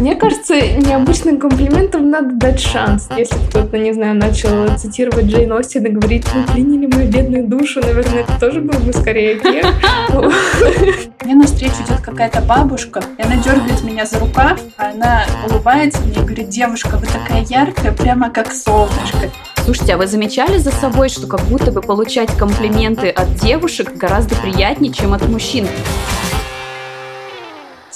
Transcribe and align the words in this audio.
Мне 0.00 0.16
кажется, 0.16 0.54
необычным 0.54 1.38
комплиментам 1.38 2.08
надо 2.08 2.34
дать 2.34 2.58
шанс. 2.58 3.06
Если 3.18 3.36
кто-то, 3.50 3.76
не 3.76 3.92
знаю, 3.92 4.16
начал 4.16 4.66
цитировать 4.78 5.26
Джейн 5.26 5.52
Остин 5.52 5.84
и 5.84 5.90
говорить, 5.90 6.24
вы 6.32 6.42
пленили 6.44 6.86
мою 6.86 7.10
бедную 7.10 7.46
душу, 7.46 7.82
наверное, 7.82 8.22
это 8.22 8.40
тоже 8.40 8.62
был 8.62 8.78
бы 8.80 8.94
скорее 8.94 9.34
грех. 9.34 9.66
Мне 11.22 11.34
навстречу 11.34 11.82
идет 11.86 12.00
какая-то 12.00 12.40
бабушка, 12.40 13.02
и 13.18 13.22
она 13.22 13.36
дергает 13.36 13.84
меня 13.84 14.06
за 14.06 14.20
рукав, 14.20 14.58
а 14.78 14.88
она 14.88 15.26
улыбается 15.46 16.00
мне 16.00 16.14
и 16.14 16.20
говорит, 16.20 16.48
девушка, 16.48 16.96
вы 16.96 17.06
такая 17.06 17.44
яркая, 17.44 17.92
прямо 17.92 18.30
как 18.30 18.54
солнышко. 18.54 19.30
Слушайте, 19.66 19.94
а 19.94 19.98
вы 19.98 20.06
замечали 20.06 20.56
за 20.56 20.70
собой, 20.70 21.10
что 21.10 21.26
как 21.26 21.42
будто 21.42 21.72
бы 21.72 21.82
получать 21.82 22.34
комплименты 22.38 23.10
от 23.10 23.34
девушек 23.34 23.92
гораздо 23.96 24.34
приятнее, 24.36 24.94
чем 24.94 25.12
от 25.12 25.28
мужчин? 25.28 25.66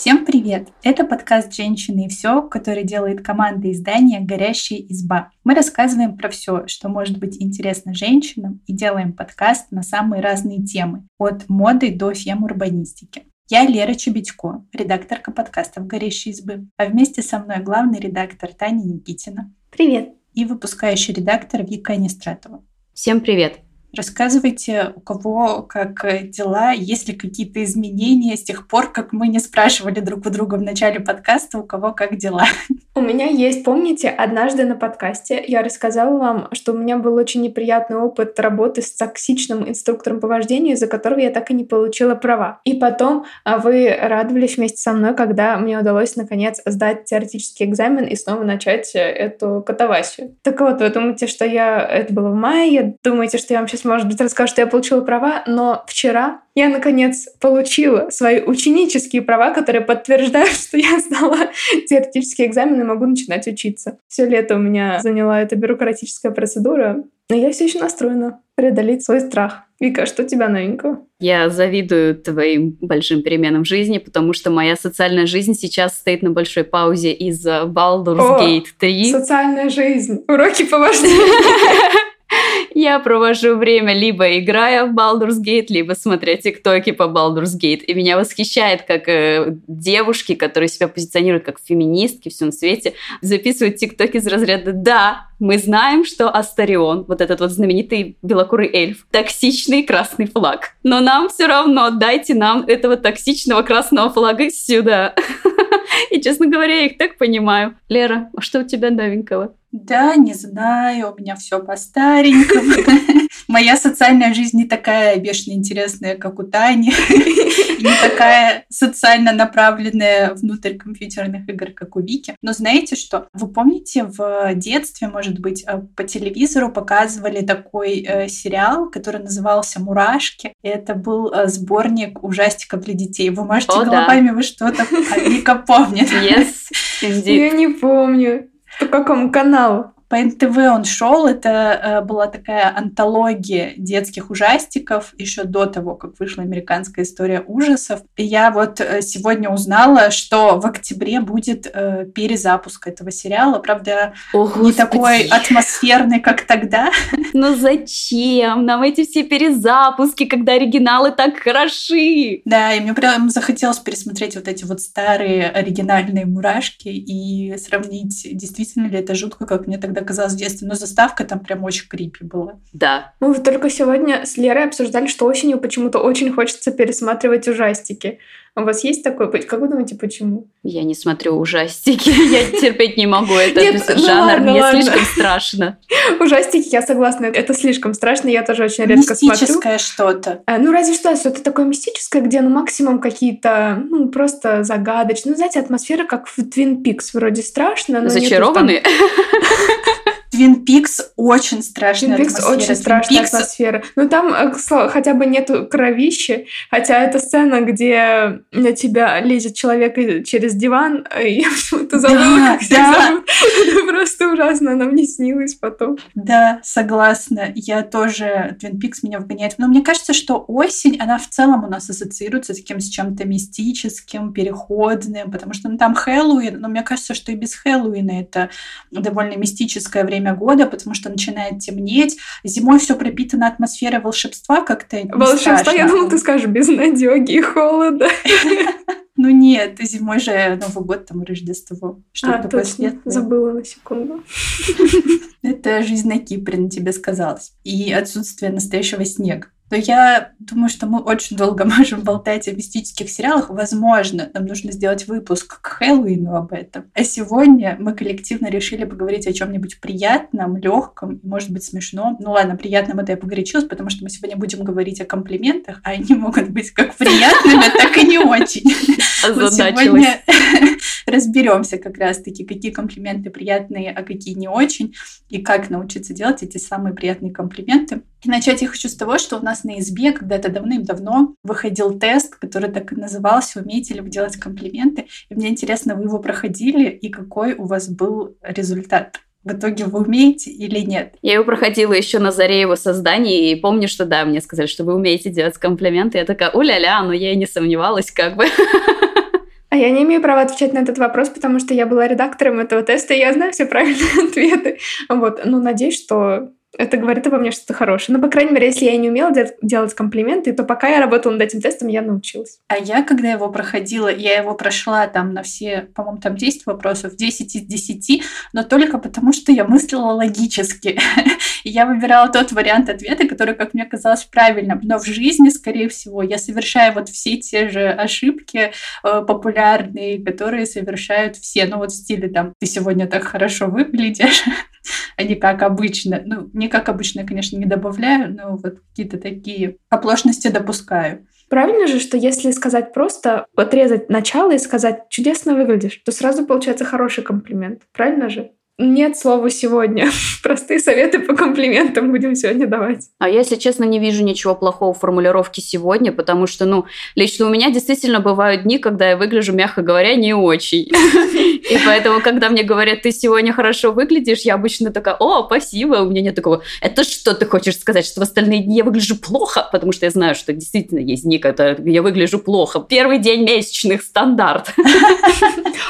Всем 0.04 0.26
привет! 0.26 0.68
Это 0.82 1.06
подкаст 1.06 1.54
«Женщины 1.54 2.04
и 2.04 2.08
все», 2.10 2.42
который 2.42 2.84
делает 2.84 3.24
команда 3.24 3.72
издания 3.72 4.20
«Горящая 4.20 4.80
изба». 4.80 5.30
Мы 5.44 5.54
рассказываем 5.54 6.18
про 6.18 6.28
все, 6.28 6.66
что 6.66 6.90
может 6.90 7.18
быть 7.18 7.40
интересно 7.40 7.94
женщинам, 7.94 8.60
и 8.66 8.74
делаем 8.74 9.14
подкаст 9.14 9.70
на 9.70 9.82
самые 9.82 10.20
разные 10.20 10.62
темы, 10.62 11.06
от 11.16 11.48
моды 11.48 11.90
до 11.90 12.12
фем-урбанистики. 12.12 13.22
Я 13.48 13.66
Лера 13.66 13.94
Чебедько, 13.94 14.62
редакторка 14.74 15.32
подкастов 15.32 15.86
«Горящей 15.86 16.32
избы», 16.32 16.66
а 16.76 16.84
вместе 16.84 17.22
со 17.22 17.38
мной 17.38 17.60
главный 17.60 17.98
редактор 17.98 18.52
Таня 18.52 18.84
Никитина. 18.84 19.54
Привет! 19.70 20.10
И 20.34 20.44
выпускающий 20.44 21.14
редактор 21.14 21.64
Вика 21.64 21.94
Анистратова. 21.94 22.62
Всем 22.92 23.22
привет! 23.22 23.63
Рассказывайте, 23.96 24.92
у 24.96 25.00
кого 25.00 25.62
как 25.62 26.30
дела, 26.30 26.72
есть 26.72 27.08
ли 27.08 27.14
какие-то 27.14 27.62
изменения 27.62 28.36
с 28.36 28.42
тех 28.42 28.66
пор, 28.66 28.90
как 28.90 29.12
мы 29.12 29.28
не 29.28 29.38
спрашивали 29.38 30.00
друг 30.00 30.26
у 30.26 30.30
друга 30.30 30.56
в 30.56 30.62
начале 30.62 30.98
подкаста, 30.98 31.58
у 31.58 31.62
кого 31.62 31.92
как 31.92 32.16
дела. 32.16 32.44
У 32.96 33.00
меня 33.00 33.26
есть, 33.26 33.64
помните, 33.64 34.08
однажды 34.08 34.64
на 34.64 34.76
подкасте 34.76 35.42
я 35.46 35.62
рассказала 35.62 36.16
вам, 36.16 36.48
что 36.52 36.72
у 36.72 36.76
меня 36.76 36.96
был 36.96 37.14
очень 37.14 37.42
неприятный 37.42 37.96
опыт 37.96 38.38
работы 38.38 38.82
с 38.82 38.92
токсичным 38.94 39.68
инструктором 39.68 40.20
по 40.20 40.28
вождению, 40.28 40.74
из-за 40.74 40.86
которого 40.86 41.18
я 41.18 41.30
так 41.30 41.50
и 41.50 41.54
не 41.54 41.64
получила 41.64 42.14
права. 42.14 42.60
И 42.64 42.74
потом 42.74 43.24
а, 43.44 43.58
вы 43.58 43.96
радовались 44.00 44.56
вместе 44.56 44.78
со 44.78 44.92
мной, 44.92 45.14
когда 45.16 45.56
мне 45.56 45.78
удалось 45.78 46.14
наконец 46.14 46.60
сдать 46.64 47.04
теоретический 47.04 47.66
экзамен 47.66 48.04
и 48.04 48.14
снова 48.14 48.44
начать 48.44 48.92
эту 48.94 49.62
катавасию. 49.66 50.36
Так 50.42 50.60
вот, 50.60 50.80
вы 50.80 50.88
думаете, 50.88 51.26
что 51.26 51.44
я... 51.44 51.80
Это 51.80 52.12
было 52.12 52.30
в 52.30 52.34
мае, 52.34 52.96
думаете, 53.02 53.38
что 53.38 53.54
я 53.54 53.60
вам 53.60 53.68
сейчас 53.68 53.83
может 53.84 54.08
быть, 54.08 54.20
расскажу, 54.20 54.52
что 54.52 54.60
я 54.60 54.66
получила 54.66 55.00
права, 55.00 55.42
но 55.46 55.84
вчера 55.86 56.42
я, 56.54 56.68
наконец, 56.68 57.28
получила 57.40 58.10
свои 58.10 58.40
ученические 58.40 59.22
права, 59.22 59.52
которые 59.52 59.82
подтверждают, 59.82 60.52
что 60.52 60.76
я 60.78 60.98
сдала 61.00 61.48
теоретический 61.88 62.46
экзамен 62.46 62.80
и 62.80 62.84
могу 62.84 63.06
начинать 63.06 63.46
учиться. 63.46 63.98
Все 64.08 64.26
лето 64.26 64.56
у 64.56 64.58
меня 64.58 65.00
заняла 65.02 65.40
эта 65.40 65.56
бюрократическая 65.56 66.30
процедура, 66.30 67.04
но 67.30 67.36
я 67.36 67.50
все 67.50 67.64
еще 67.64 67.78
настроена 67.78 68.40
преодолеть 68.54 69.04
свой 69.04 69.20
страх. 69.20 69.62
Вика, 69.80 70.06
что 70.06 70.22
у 70.22 70.26
тебя 70.26 70.48
новенького? 70.48 71.04
Я 71.18 71.48
завидую 71.48 72.16
твоим 72.16 72.76
большим 72.80 73.22
переменам 73.22 73.64
в 73.64 73.66
жизни, 73.66 73.98
потому 73.98 74.32
что 74.32 74.50
моя 74.50 74.76
социальная 74.76 75.26
жизнь 75.26 75.54
сейчас 75.54 75.98
стоит 75.98 76.22
на 76.22 76.30
большой 76.30 76.64
паузе 76.64 77.12
из-за 77.12 77.64
Baldur's 77.64 78.20
О, 78.20 78.40
Gate 78.40 78.66
3. 78.78 79.10
Социальная 79.10 79.68
жизнь. 79.68 80.22
Уроки 80.28 80.64
по 80.64 80.78
вождению. 80.78 81.26
Я 82.74 82.98
провожу 82.98 83.54
время 83.54 83.94
либо 83.94 84.36
играя 84.38 84.84
в 84.84 84.94
Baldur's 84.94 85.40
Gate, 85.40 85.66
либо 85.68 85.92
смотря 85.92 86.36
тиктоки 86.36 86.90
по 86.90 87.04
Baldur's 87.04 87.56
Gate. 87.56 87.84
И 87.84 87.94
меня 87.94 88.16
восхищает, 88.16 88.82
как 88.82 89.08
э, 89.08 89.56
девушки, 89.68 90.34
которые 90.34 90.68
себя 90.68 90.88
позиционируют 90.88 91.44
как 91.44 91.60
феминистки 91.64 92.30
всем 92.30 92.50
свете, 92.50 92.94
записывают 93.20 93.76
тиктоки 93.76 94.16
из 94.16 94.26
разряда 94.26 94.72
«Да, 94.72 95.28
мы 95.38 95.58
знаем, 95.58 96.04
что 96.04 96.28
Астарион, 96.28 97.04
вот 97.06 97.20
этот 97.20 97.40
вот 97.40 97.52
знаменитый 97.52 98.18
белокурый 98.22 98.68
эльф, 98.72 99.06
токсичный 99.12 99.84
красный 99.84 100.26
флаг. 100.26 100.72
Но 100.82 100.98
нам 100.98 101.28
все 101.28 101.46
равно 101.46 101.90
дайте 101.90 102.34
нам 102.34 102.64
этого 102.66 102.96
токсичного 102.96 103.62
красного 103.62 104.10
флага 104.10 104.50
сюда». 104.50 105.14
И, 106.10 106.20
честно 106.20 106.46
говоря, 106.48 106.74
я 106.80 106.86
их 106.86 106.98
так 106.98 107.18
понимаю. 107.18 107.76
Лера, 107.88 108.30
а 108.36 108.40
что 108.40 108.60
у 108.60 108.64
тебя 108.64 108.90
новенького? 108.90 109.54
Да, 109.74 110.14
не 110.14 110.34
знаю, 110.34 111.12
у 111.12 111.20
меня 111.20 111.34
все 111.34 111.58
по 111.58 111.74
старенькому. 111.74 112.74
Моя 113.48 113.76
социальная 113.76 114.32
жизнь 114.32 114.56
не 114.56 114.66
такая 114.66 115.16
бешено 115.16 115.54
интересная, 115.54 116.16
как 116.16 116.38
у 116.38 116.44
Тани, 116.44 116.92
не 117.80 118.08
такая 118.08 118.66
социально 118.68 119.32
направленная 119.32 120.34
внутрь 120.34 120.74
компьютерных 120.74 121.48
игр, 121.48 121.72
как 121.72 121.96
у 121.96 122.00
Вики. 122.00 122.36
Но 122.40 122.52
знаете 122.52 122.94
что? 122.94 123.26
Вы 123.32 123.48
помните, 123.48 124.04
в 124.04 124.54
детстве, 124.54 125.08
может 125.08 125.40
быть, 125.40 125.64
э, 125.66 125.80
по 125.96 126.04
телевизору 126.04 126.70
показывали 126.70 127.44
такой 127.44 128.04
э, 128.06 128.28
сериал, 128.28 128.88
который 128.88 129.22
назывался 129.22 129.80
«Мурашки». 129.80 130.52
Это 130.62 130.94
был 130.94 131.32
э, 131.32 131.48
сборник 131.48 132.22
ужастиков 132.22 132.82
для 132.82 132.94
детей. 132.94 133.28
Вы 133.30 133.44
можете 133.44 133.72
головами, 133.72 134.30
вы 134.30 134.44
что-то, 134.44 134.86
Вика 135.28 135.56
помнит. 135.56 136.12
Yes. 136.12 136.70
Я 137.24 137.50
не 137.50 137.66
помню. 137.70 138.53
По 138.80 138.86
какому 138.86 139.30
каналу? 139.30 139.84
По 140.08 140.16
НТВ 140.16 140.56
он 140.56 140.84
шел. 140.84 141.26
Это 141.26 141.48
э, 141.48 142.00
была 142.02 142.26
такая 142.26 142.76
антология 142.76 143.72
детских 143.76 144.30
ужастиков 144.30 145.14
еще 145.18 145.44
до 145.44 145.66
того, 145.66 145.94
как 145.94 146.18
вышла 146.18 146.42
американская 146.42 147.04
история 147.04 147.42
ужасов. 147.46 148.00
И 148.16 148.24
я 148.24 148.50
вот 148.50 148.80
э, 148.80 149.02
сегодня 149.02 149.50
узнала, 149.50 150.10
что 150.10 150.58
в 150.58 150.66
октябре 150.66 151.20
будет 151.20 151.70
э, 151.72 152.06
перезапуск 152.14 152.86
этого 152.86 153.10
сериала. 153.10 153.58
Правда, 153.58 154.14
О, 154.32 154.50
не 154.56 154.72
такой 154.72 155.22
атмосферный, 155.22 156.20
как 156.20 156.42
тогда. 156.42 156.90
Ну 157.36 157.56
зачем 157.56 158.64
нам 158.64 158.82
эти 158.82 159.04
все 159.04 159.24
перезапуски, 159.24 160.24
когда 160.24 160.52
оригиналы 160.52 161.10
так 161.10 161.36
хороши? 161.38 162.42
Да, 162.44 162.72
и 162.72 162.78
мне 162.78 162.94
прям 162.94 163.28
захотелось 163.28 163.80
пересмотреть 163.80 164.36
вот 164.36 164.46
эти 164.46 164.64
вот 164.64 164.80
старые 164.80 165.50
оригинальные 165.50 166.26
мурашки 166.26 166.88
и 166.88 167.56
сравнить, 167.58 168.24
действительно 168.32 168.86
ли 168.86 168.98
это 168.98 169.16
жутко, 169.16 169.46
как 169.46 169.66
мне 169.66 169.78
тогда 169.78 170.02
казалось 170.04 170.34
в 170.34 170.36
детстве, 170.36 170.68
но 170.68 170.74
заставка 170.74 171.24
там 171.24 171.40
прям 171.40 171.64
очень 171.64 171.88
крипи 171.88 172.24
была. 172.24 172.58
Да. 172.72 173.12
Мы 173.20 173.32
вот 173.32 173.42
только 173.42 173.70
сегодня 173.70 174.24
с 174.24 174.36
Лерой 174.36 174.64
обсуждали, 174.64 175.06
что 175.06 175.26
осенью 175.26 175.58
почему-то 175.58 175.98
очень 175.98 176.32
хочется 176.32 176.70
пересматривать 176.70 177.48
ужастики. 177.48 178.18
У 178.56 178.62
вас 178.62 178.84
есть 178.84 179.02
такое? 179.02 179.26
Как 179.26 179.60
вы 179.60 179.66
думаете, 179.66 179.96
почему? 179.96 180.46
Я 180.62 180.84
не 180.84 180.94
смотрю 180.94 181.32
ужастики. 181.36 182.08
Я 182.32 182.60
терпеть 182.60 182.96
не 182.96 183.06
могу 183.06 183.34
этот 183.34 183.96
ну 183.96 184.04
жанр. 184.04 184.40
Мне 184.40 184.62
слишком 184.70 185.04
страшно. 185.04 185.78
Ужастики, 186.20 186.68
я 186.68 186.82
согласна. 186.82 187.26
Это 187.26 187.52
слишком 187.52 187.94
страшно. 187.94 188.28
Я 188.28 188.42
тоже 188.42 188.64
очень 188.64 188.84
редко 188.84 189.16
смотрю. 189.16 189.40
Мистическое 189.40 189.78
что-то. 189.78 190.42
А, 190.46 190.58
ну, 190.58 190.70
разве 190.70 190.94
что 190.94 191.16
что-то 191.16 191.42
такое 191.42 191.66
мистическое, 191.66 192.22
где 192.22 192.40
ну 192.42 192.50
максимум 192.50 193.00
какие-то, 193.00 193.82
ну, 193.90 194.08
просто 194.08 194.62
загадочные. 194.62 195.32
Ну, 195.32 195.36
знаете, 195.36 195.58
атмосфера 195.58 196.04
как 196.04 196.28
в 196.28 196.36
Твин 196.48 196.82
Пикс. 196.82 197.12
Вроде 197.12 197.42
страшно, 197.42 198.02
но 198.02 198.08
Зачарованные? 198.08 198.84
Твин 200.34 200.64
Пикс 200.64 201.00
очень 201.16 201.62
страшная 201.62 202.16
Твин 202.16 202.26
Пикс 202.26 202.44
очень 202.44 202.74
страшная 202.74 203.20
Пикс... 203.20 203.32
атмосфера. 203.32 203.84
Но 203.94 204.08
там 204.08 204.34
э, 204.34 204.52
хотя 204.88 205.14
бы 205.14 205.26
нету 205.26 205.66
кровищи, 205.66 206.46
хотя 206.70 206.98
это 207.04 207.20
сцена, 207.20 207.60
где 207.60 208.40
на 208.50 208.72
тебя 208.72 209.20
лезет 209.20 209.54
человек 209.54 209.94
через 210.26 210.54
диван, 210.54 211.06
и 211.22 211.34
я 211.40 211.48
почему-то 211.50 212.00
забыла, 212.00 212.36
да, 212.36 212.58
как 212.58 212.68
да. 212.68 212.94
зовут. 212.94 213.28
Это 213.62 213.92
просто 213.92 214.28
ужасно, 214.32 214.72
она 214.72 214.86
мне 214.86 215.04
снилась 215.04 215.54
потом. 215.54 215.98
Да, 216.16 216.60
согласна. 216.64 217.52
Я 217.54 217.82
тоже... 217.82 218.56
Твин 218.58 218.80
Пикс 218.80 219.04
меня 219.04 219.20
вгоняет. 219.20 219.54
Но 219.58 219.68
мне 219.68 219.82
кажется, 219.82 220.14
что 220.14 220.44
осень, 220.48 220.98
она 220.98 221.18
в 221.18 221.28
целом 221.28 221.62
у 221.64 221.68
нас 221.68 221.88
ассоциируется 221.88 222.54
с 222.54 222.56
таким 222.56 222.80
с 222.80 222.88
чем-то 222.88 223.24
мистическим, 223.24 224.32
переходным, 224.32 225.30
потому 225.30 225.52
что 225.52 225.68
ну, 225.68 225.78
там 225.78 225.94
Хэллоуин, 225.94 226.60
но 226.60 226.68
мне 226.68 226.82
кажется, 226.82 227.14
что 227.14 227.30
и 227.30 227.36
без 227.36 227.54
Хэллоуина 227.54 228.20
это 228.20 228.50
довольно 228.90 229.36
мистическое 229.36 230.02
время 230.04 230.23
время 230.24 230.36
года, 230.36 230.66
потому 230.66 230.94
что 230.94 231.10
начинает 231.10 231.58
темнеть. 231.60 232.18
Зимой 232.42 232.78
все 232.78 232.96
пропитано 232.96 233.46
атмосферой 233.46 234.00
волшебства 234.00 234.62
как-то. 234.62 235.00
Волшебство, 235.12 235.72
я 235.72 235.86
думала, 235.86 236.10
ты 236.10 236.18
скажешь 236.18 236.48
безнадеги 236.48 237.32
и 237.32 237.40
холода. 237.40 238.08
Ну 239.16 239.30
нет, 239.30 239.78
зимой 239.80 240.18
же 240.18 240.32
Новый 240.60 240.84
год, 240.84 241.06
там 241.06 241.22
Рождество. 241.22 242.02
Что 242.10 242.30
а, 242.30 242.42
такое 242.42 242.64
точно. 242.64 242.74
светлое. 242.74 243.12
Забыла 243.12 243.52
на 243.52 243.64
секунду. 243.64 244.24
Это 245.42 245.84
жизнь 245.84 246.08
на 246.08 246.18
Кипре 246.18 246.58
на 246.58 246.68
тебе 246.68 246.92
сказалась. 246.92 247.52
И 247.62 247.92
отсутствие 247.92 248.50
настоящего 248.50 249.04
снега 249.04 249.46
то 249.74 249.80
я 249.80 250.30
думаю, 250.38 250.68
что 250.68 250.86
мы 250.86 251.00
очень 251.00 251.36
долго 251.36 251.64
можем 251.78 252.02
болтать 252.02 252.46
о 252.46 252.52
мистических 252.52 253.10
сериалах. 253.10 253.50
Возможно, 253.50 254.30
нам 254.32 254.46
нужно 254.46 254.70
сделать 254.70 255.08
выпуск 255.08 255.60
к 255.60 255.66
Хэллоуину 255.66 256.36
об 256.36 256.52
этом. 256.52 256.84
А 256.94 257.02
сегодня 257.02 257.76
мы 257.80 257.92
коллективно 257.92 258.48
решили 258.48 258.84
поговорить 258.84 259.26
о 259.26 259.32
чем-нибудь 259.32 259.80
приятном, 259.80 260.58
легком, 260.58 261.18
может 261.24 261.50
быть, 261.50 261.64
смешном. 261.64 262.18
Ну 262.20 262.30
ладно, 262.30 262.56
приятном 262.56 263.00
это 263.00 263.12
я 263.12 263.18
погорячилась, 263.18 263.64
потому 263.64 263.90
что 263.90 264.04
мы 264.04 264.10
сегодня 264.10 264.36
будем 264.36 264.62
говорить 264.62 265.00
о 265.00 265.06
комплиментах, 265.06 265.80
а 265.82 265.90
они 265.90 266.14
могут 266.14 266.50
быть 266.50 266.70
как 266.70 266.94
приятными, 266.94 267.64
так 267.76 267.96
и 267.98 268.06
не 268.06 268.18
очень. 268.18 268.70
Сегодня 269.24 270.20
разберемся 271.14 271.78
как 271.78 271.98
раз-таки, 271.98 272.44
какие 272.44 272.70
комплименты 272.70 273.30
приятные, 273.30 273.90
а 273.90 274.02
какие 274.02 274.34
не 274.34 274.48
очень, 274.48 274.94
и 275.28 275.42
как 275.42 275.70
научиться 275.70 276.12
делать 276.12 276.42
эти 276.42 276.58
самые 276.58 276.94
приятные 276.94 277.32
комплименты. 277.32 278.02
И 278.22 278.28
начать 278.28 278.62
я 278.62 278.68
хочу 278.68 278.88
с 278.88 278.94
того, 278.94 279.18
что 279.18 279.38
у 279.38 279.42
нас 279.42 279.64
на 279.64 279.78
избе 279.78 280.12
когда-то 280.12 280.48
давным-давно 280.48 281.34
выходил 281.42 281.98
тест, 281.98 282.36
который 282.36 282.70
так 282.70 282.92
и 282.92 282.96
назывался 282.96 283.60
«Умеете 283.60 283.94
ли 283.94 284.00
вы 284.00 284.08
делать 284.08 284.36
комплименты?». 284.36 285.06
И 285.28 285.34
мне 285.34 285.48
интересно, 285.48 285.94
вы 285.94 286.04
его 286.04 286.18
проходили, 286.18 286.88
и 286.88 287.08
какой 287.10 287.54
у 287.54 287.66
вас 287.66 287.88
был 287.88 288.36
результат? 288.42 289.18
в 289.44 289.52
итоге 289.52 289.84
вы 289.84 290.00
умеете 290.00 290.50
или 290.50 290.80
нет? 290.80 291.16
Я 291.22 291.34
его 291.34 291.44
проходила 291.44 291.92
еще 291.92 292.18
на 292.18 292.32
заре 292.32 292.60
его 292.60 292.76
создания, 292.76 293.52
и 293.52 293.54
помню, 293.56 293.88
что 293.88 294.06
да, 294.06 294.24
мне 294.24 294.40
сказали, 294.40 294.66
что 294.66 294.84
вы 294.84 294.94
умеете 294.94 295.30
делать 295.30 295.58
комплименты. 295.58 296.18
Я 296.18 296.24
такая, 296.24 296.50
уля-ля, 296.50 297.02
но 297.02 297.12
я 297.12 297.32
и 297.32 297.36
не 297.36 297.46
сомневалась, 297.46 298.10
как 298.10 298.36
бы. 298.36 298.46
А 299.74 299.76
я 299.76 299.90
не 299.90 300.04
имею 300.04 300.22
права 300.22 300.42
отвечать 300.42 300.72
на 300.72 300.78
этот 300.78 300.98
вопрос, 300.98 301.30
потому 301.30 301.58
что 301.58 301.74
я 301.74 301.84
была 301.84 302.06
редактором 302.06 302.60
этого 302.60 302.84
теста, 302.84 303.12
и 303.12 303.18
я 303.18 303.32
знаю 303.32 303.50
все 303.50 303.66
правильные 303.66 304.28
ответы. 304.28 304.78
Вот. 305.08 305.40
Ну, 305.44 305.60
надеюсь, 305.60 306.00
что 306.00 306.52
это 306.76 306.96
говорит 306.96 307.26
обо 307.26 307.38
мне 307.38 307.50
что-то 307.50 307.74
хорошее. 307.74 308.16
Ну, 308.16 308.22
по 308.22 308.30
крайней 308.30 308.52
мере, 308.52 308.66
если 308.66 308.86
я 308.86 308.96
не 308.96 309.08
умела 309.08 309.32
де- 309.32 309.56
делать 309.62 309.94
комплименты, 309.94 310.52
то 310.52 310.64
пока 310.64 310.88
я 310.88 311.00
работала 311.00 311.32
над 311.32 311.42
этим 311.42 311.60
тестом, 311.60 311.88
я 311.88 312.02
научилась. 312.02 312.60
А 312.68 312.76
я, 312.76 313.02
когда 313.02 313.30
его 313.30 313.48
проходила, 313.50 314.08
я 314.08 314.38
его 314.38 314.54
прошла 314.54 315.06
там 315.06 315.32
на 315.32 315.42
все, 315.42 315.88
по-моему, 315.94 316.20
там 316.20 316.36
10 316.36 316.66
вопросов, 316.66 317.16
10 317.16 317.54
из 317.56 317.62
10, 317.62 318.22
но 318.52 318.62
только 318.62 318.98
потому, 318.98 319.32
что 319.32 319.52
я 319.52 319.64
мыслила 319.64 320.12
логически. 320.12 320.98
И 321.64 321.70
я 321.70 321.86
выбирала 321.86 322.28
тот 322.28 322.52
вариант 322.52 322.90
ответа, 322.90 323.26
который, 323.26 323.54
как 323.54 323.72
мне 323.72 323.86
казалось, 323.86 324.24
правильным. 324.24 324.80
Но 324.82 324.98
в 324.98 325.06
жизни, 325.06 325.48
скорее 325.48 325.88
всего, 325.88 326.22
я 326.22 326.38
совершаю 326.38 326.92
вот 326.92 327.08
все 327.08 327.38
те 327.38 327.68
же 327.70 327.88
ошибки 327.88 328.72
э, 329.02 329.22
популярные, 329.26 330.22
которые 330.22 330.66
совершают 330.66 331.36
все. 331.36 331.66
Ну, 331.66 331.78
вот 331.78 331.90
в 331.90 331.94
стиле 331.94 332.28
там, 332.28 332.52
ты 332.58 332.66
сегодня 332.66 333.06
так 333.06 333.24
хорошо 333.24 333.66
выглядишь, 333.66 334.44
а 335.16 335.22
не 335.22 335.36
как 335.36 335.62
обычно. 335.62 336.22
Ну, 336.24 336.50
не 336.52 336.63
как 336.68 336.88
обычно, 336.88 337.24
конечно, 337.26 337.56
не 337.56 337.66
добавляю, 337.66 338.34
но 338.34 338.56
вот 338.56 338.80
какие-то 338.90 339.18
такие 339.18 339.76
оплошности 339.88 340.48
допускаю. 340.48 341.26
Правильно 341.48 341.86
же, 341.86 342.00
что 342.00 342.16
если 342.16 342.50
сказать 342.50 342.92
просто, 342.92 343.46
отрезать 343.54 344.08
начало 344.08 344.54
и 344.54 344.58
сказать 344.58 345.08
«чудесно 345.08 345.54
выглядишь», 345.54 346.00
то 346.04 346.12
сразу 346.12 346.46
получается 346.46 346.84
хороший 346.84 347.22
комплимент. 347.22 347.82
Правильно 347.92 348.28
же? 348.28 348.52
Нет 348.76 349.16
слова 349.16 349.50
сегодня. 349.50 350.10
Простые 350.42 350.80
советы 350.80 351.20
по 351.20 351.36
комплиментам 351.36 352.10
будем 352.10 352.34
сегодня 352.34 352.66
давать. 352.66 353.04
А 353.20 353.28
я, 353.28 353.38
если 353.38 353.54
честно, 353.54 353.84
не 353.84 354.00
вижу 354.00 354.24
ничего 354.24 354.56
плохого 354.56 354.92
в 354.92 354.98
формулировке 354.98 355.62
сегодня, 355.62 356.10
потому 356.10 356.48
что, 356.48 356.64
ну, 356.64 356.86
лично 357.14 357.46
у 357.46 357.50
меня 357.50 357.70
действительно 357.70 358.18
бывают 358.18 358.64
дни, 358.64 358.78
когда 358.78 359.10
я 359.10 359.16
выгляжу, 359.16 359.52
мягко 359.52 359.82
говоря, 359.82 360.16
не 360.16 360.34
очень. 360.34 360.90
И 360.90 361.78
поэтому, 361.86 362.20
когда 362.20 362.50
мне 362.50 362.64
говорят, 362.64 363.02
ты 363.02 363.12
сегодня 363.12 363.52
хорошо 363.52 363.92
выглядишь, 363.92 364.40
я 364.40 364.54
обычно 364.54 364.90
такая, 364.90 365.14
о, 365.20 365.46
спасибо, 365.46 365.96
у 365.96 366.10
меня 366.10 366.20
нет 366.20 366.34
такого, 366.34 366.62
это 366.80 367.04
что 367.04 367.32
ты 367.34 367.46
хочешь 367.46 367.78
сказать, 367.78 368.04
что 368.04 368.20
в 368.20 368.22
остальные 368.24 368.64
дни 368.64 368.78
я 368.78 368.84
выгляжу 368.84 369.16
плохо? 369.16 369.68
Потому 369.70 369.92
что 369.92 370.06
я 370.06 370.10
знаю, 370.10 370.34
что 370.34 370.52
действительно 370.52 370.98
есть 370.98 371.22
дни, 371.22 371.38
когда 371.38 371.76
я 371.78 372.02
выгляжу 372.02 372.40
плохо. 372.40 372.80
Первый 372.80 373.18
день 373.18 373.44
месячных 373.44 374.02
стандарт. 374.02 374.74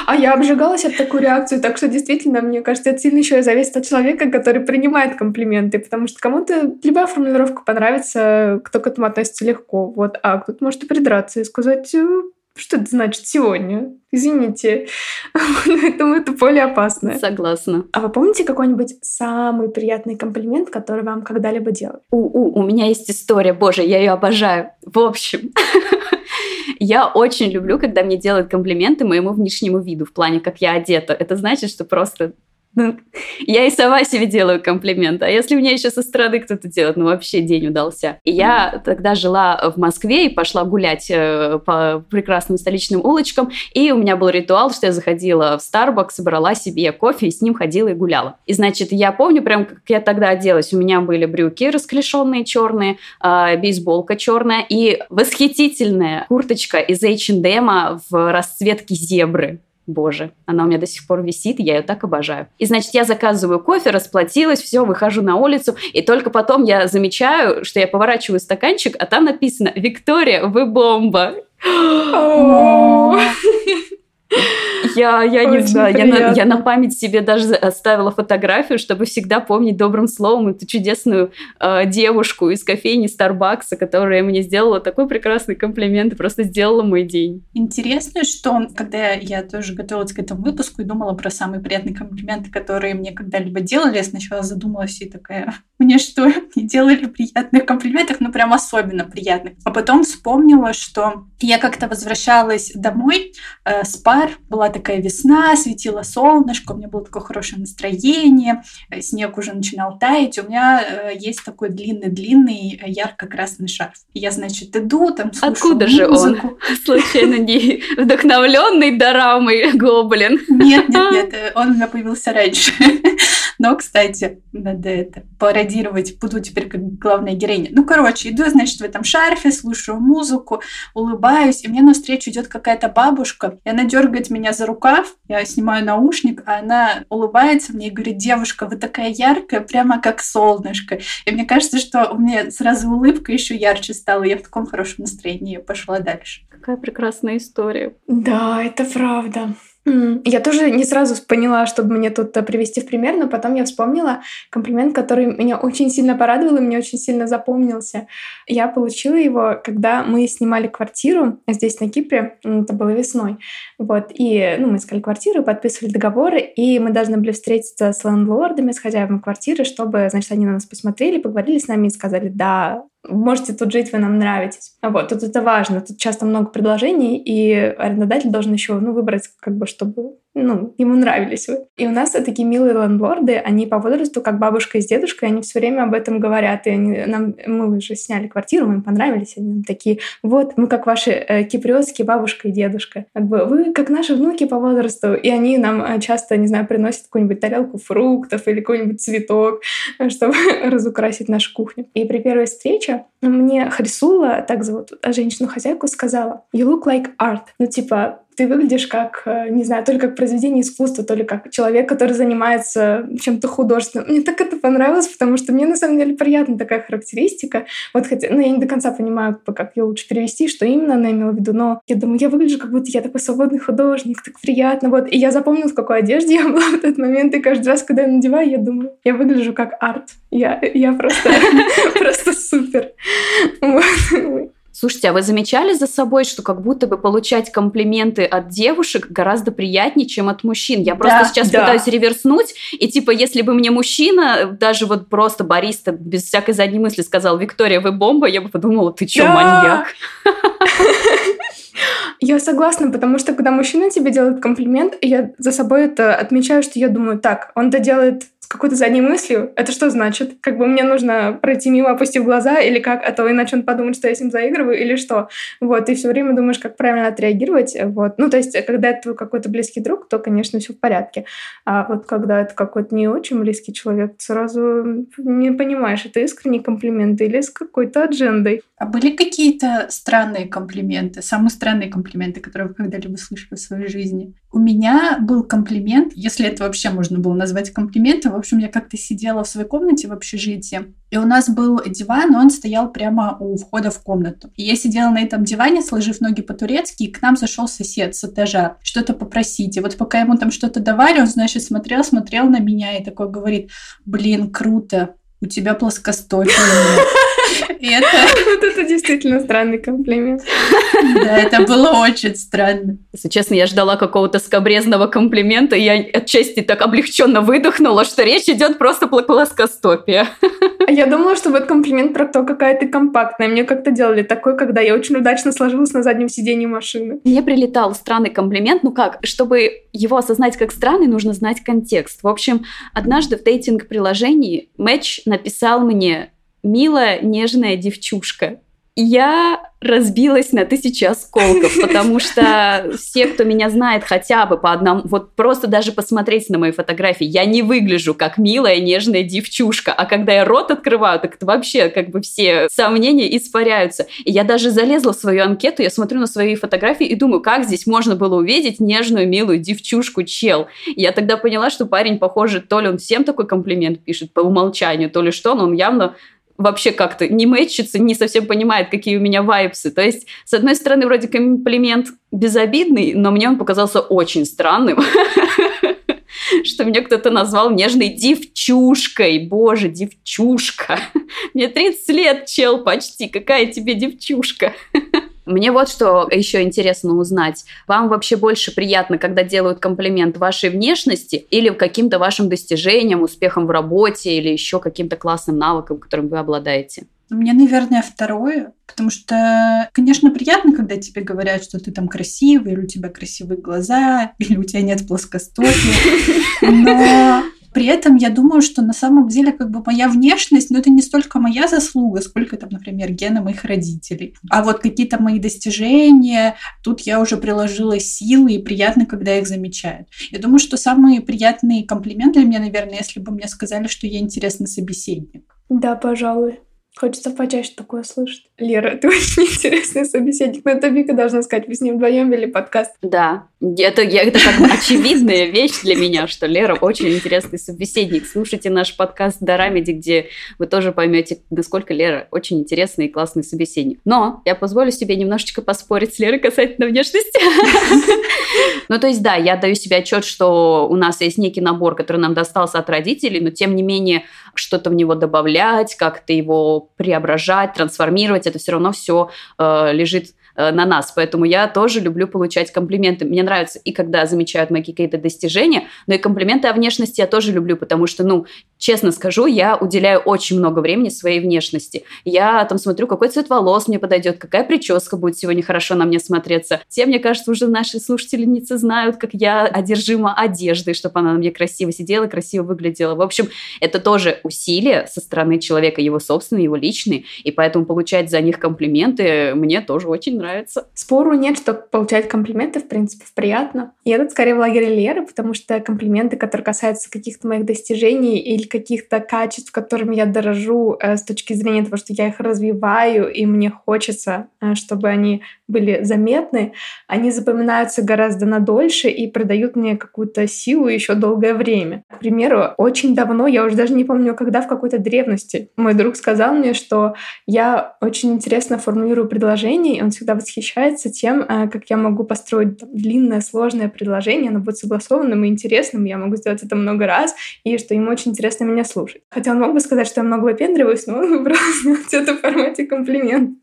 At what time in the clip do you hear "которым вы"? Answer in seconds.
395.99-396.39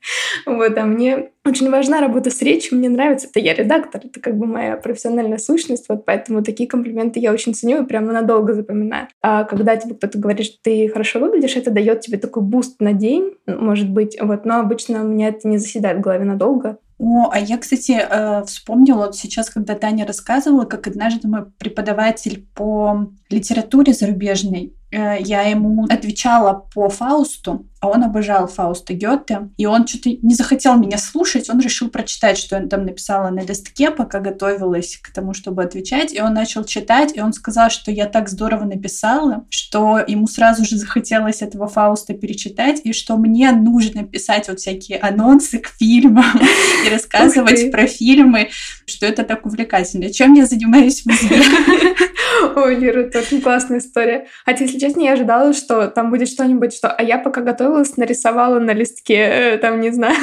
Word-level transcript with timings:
Вот, 0.46 0.76
а 0.76 0.84
мне 0.84 1.30
очень 1.44 1.70
важна 1.70 2.00
работа 2.00 2.30
с 2.30 2.40
речью, 2.40 2.78
мне 2.78 2.88
нравится. 2.88 3.28
Это 3.28 3.40
я 3.40 3.54
редактор, 3.54 4.02
это 4.04 4.20
как 4.20 4.36
бы 4.36 4.46
моя 4.46 4.76
профессиональная 4.76 5.38
сущность, 5.38 5.86
вот 5.88 6.04
поэтому 6.04 6.42
такие 6.42 6.68
комплименты 6.68 7.20
я 7.20 7.32
очень 7.32 7.54
ценю 7.54 7.82
и 7.82 7.86
прямо 7.86 8.12
надолго 8.12 8.54
запоминаю. 8.54 9.08
А 9.22 9.44
когда 9.44 9.76
тебе 9.76 9.94
кто-то 9.94 10.18
говорит, 10.18 10.46
что 10.46 10.56
ты 10.62 10.88
хорошо 10.88 11.18
выглядишь, 11.18 11.56
это 11.56 11.70
дает 11.70 12.00
тебе 12.00 12.18
такой 12.18 12.42
boost 12.42 12.80
на 12.80 12.92
день, 12.92 13.34
может 13.46 13.90
быть, 13.90 14.16
вот, 14.20 14.44
но 14.44 14.60
обычно 14.60 15.04
у 15.04 15.08
меня 15.08 15.28
это 15.28 15.48
не 15.48 15.58
заседает 15.58 15.98
в 15.98 16.02
голове 16.02 16.24
надолго. 16.24 16.78
О, 16.98 17.30
а 17.32 17.38
я, 17.38 17.58
кстати, 17.58 17.92
э, 17.92 18.44
вспомнила 18.44 19.06
вот 19.06 19.16
сейчас, 19.16 19.50
когда 19.50 19.74
Таня 19.74 20.06
рассказывала, 20.06 20.64
как 20.64 20.86
однажды 20.86 21.28
мой 21.28 21.46
преподаватель 21.58 22.46
по 22.54 23.08
литературе 23.28 23.92
зарубежной 23.92 24.74
Э, 24.92 25.16
я 25.18 25.42
ему 25.42 25.86
отвечала 25.86 26.66
по 26.74 26.90
Фаусту, 26.90 27.66
а 27.80 27.88
он 27.88 28.04
обожал 28.04 28.46
Фауста 28.46 28.92
Гёте, 28.92 29.48
и 29.56 29.64
он 29.64 29.86
что-то 29.86 30.10
не 30.10 30.34
захотел 30.34 30.76
меня 30.76 30.98
слушать, 30.98 31.48
он 31.48 31.60
решил 31.60 31.88
прочитать, 31.88 32.36
что 32.36 32.56
я 32.56 32.66
там 32.66 32.84
написала 32.84 33.30
на 33.30 33.40
листке, 33.40 33.90
пока 33.90 34.20
готовилась 34.20 34.98
к 35.02 35.10
тому, 35.10 35.32
чтобы 35.32 35.62
отвечать, 35.62 36.14
и 36.14 36.20
он 36.20 36.34
начал 36.34 36.64
читать, 36.64 37.16
и 37.16 37.22
он 37.22 37.32
сказал, 37.32 37.70
что 37.70 37.90
я 37.90 38.06
так 38.06 38.28
здорово 38.28 38.64
написала, 38.64 39.46
что 39.48 39.98
ему 40.06 40.26
сразу 40.26 40.64
же 40.64 40.76
захотелось 40.76 41.40
этого 41.40 41.68
Фауста 41.68 42.12
перечитать, 42.12 42.82
и 42.84 42.92
что 42.92 43.16
мне 43.16 43.50
нужно 43.52 44.04
писать 44.04 44.48
вот 44.48 44.60
всякие 44.60 44.98
анонсы 44.98 45.58
к 45.58 45.68
фильмам 45.68 46.24
и 46.84 46.88
рассказывать 46.88 47.70
про 47.70 47.86
фильмы, 47.86 48.50
что 48.86 49.06
это 49.06 49.22
так 49.24 49.46
увлекательно. 49.46 50.12
Чем 50.12 50.34
я 50.34 50.46
занимаюсь 50.46 51.02
в 51.02 51.06
музее? 51.06 51.42
Ой, 52.56 52.76
Лера, 52.76 53.00
это 53.00 53.20
очень 53.20 53.40
классная 53.40 53.78
история. 53.78 54.26
Хотя, 54.44 54.64
если 54.64 54.78
честно, 54.78 55.00
я 55.02 55.12
ожидала, 55.12 55.52
что 55.52 55.88
там 55.88 56.10
будет 56.10 56.28
что-нибудь, 56.28 56.74
что... 56.74 56.88
А 56.88 57.02
я 57.02 57.18
пока 57.18 57.40
готовилась, 57.40 57.96
нарисовала 57.96 58.58
на 58.58 58.72
листке, 58.72 59.14
э, 59.14 59.58
там, 59.58 59.80
не 59.80 59.90
знаю, 59.90 60.16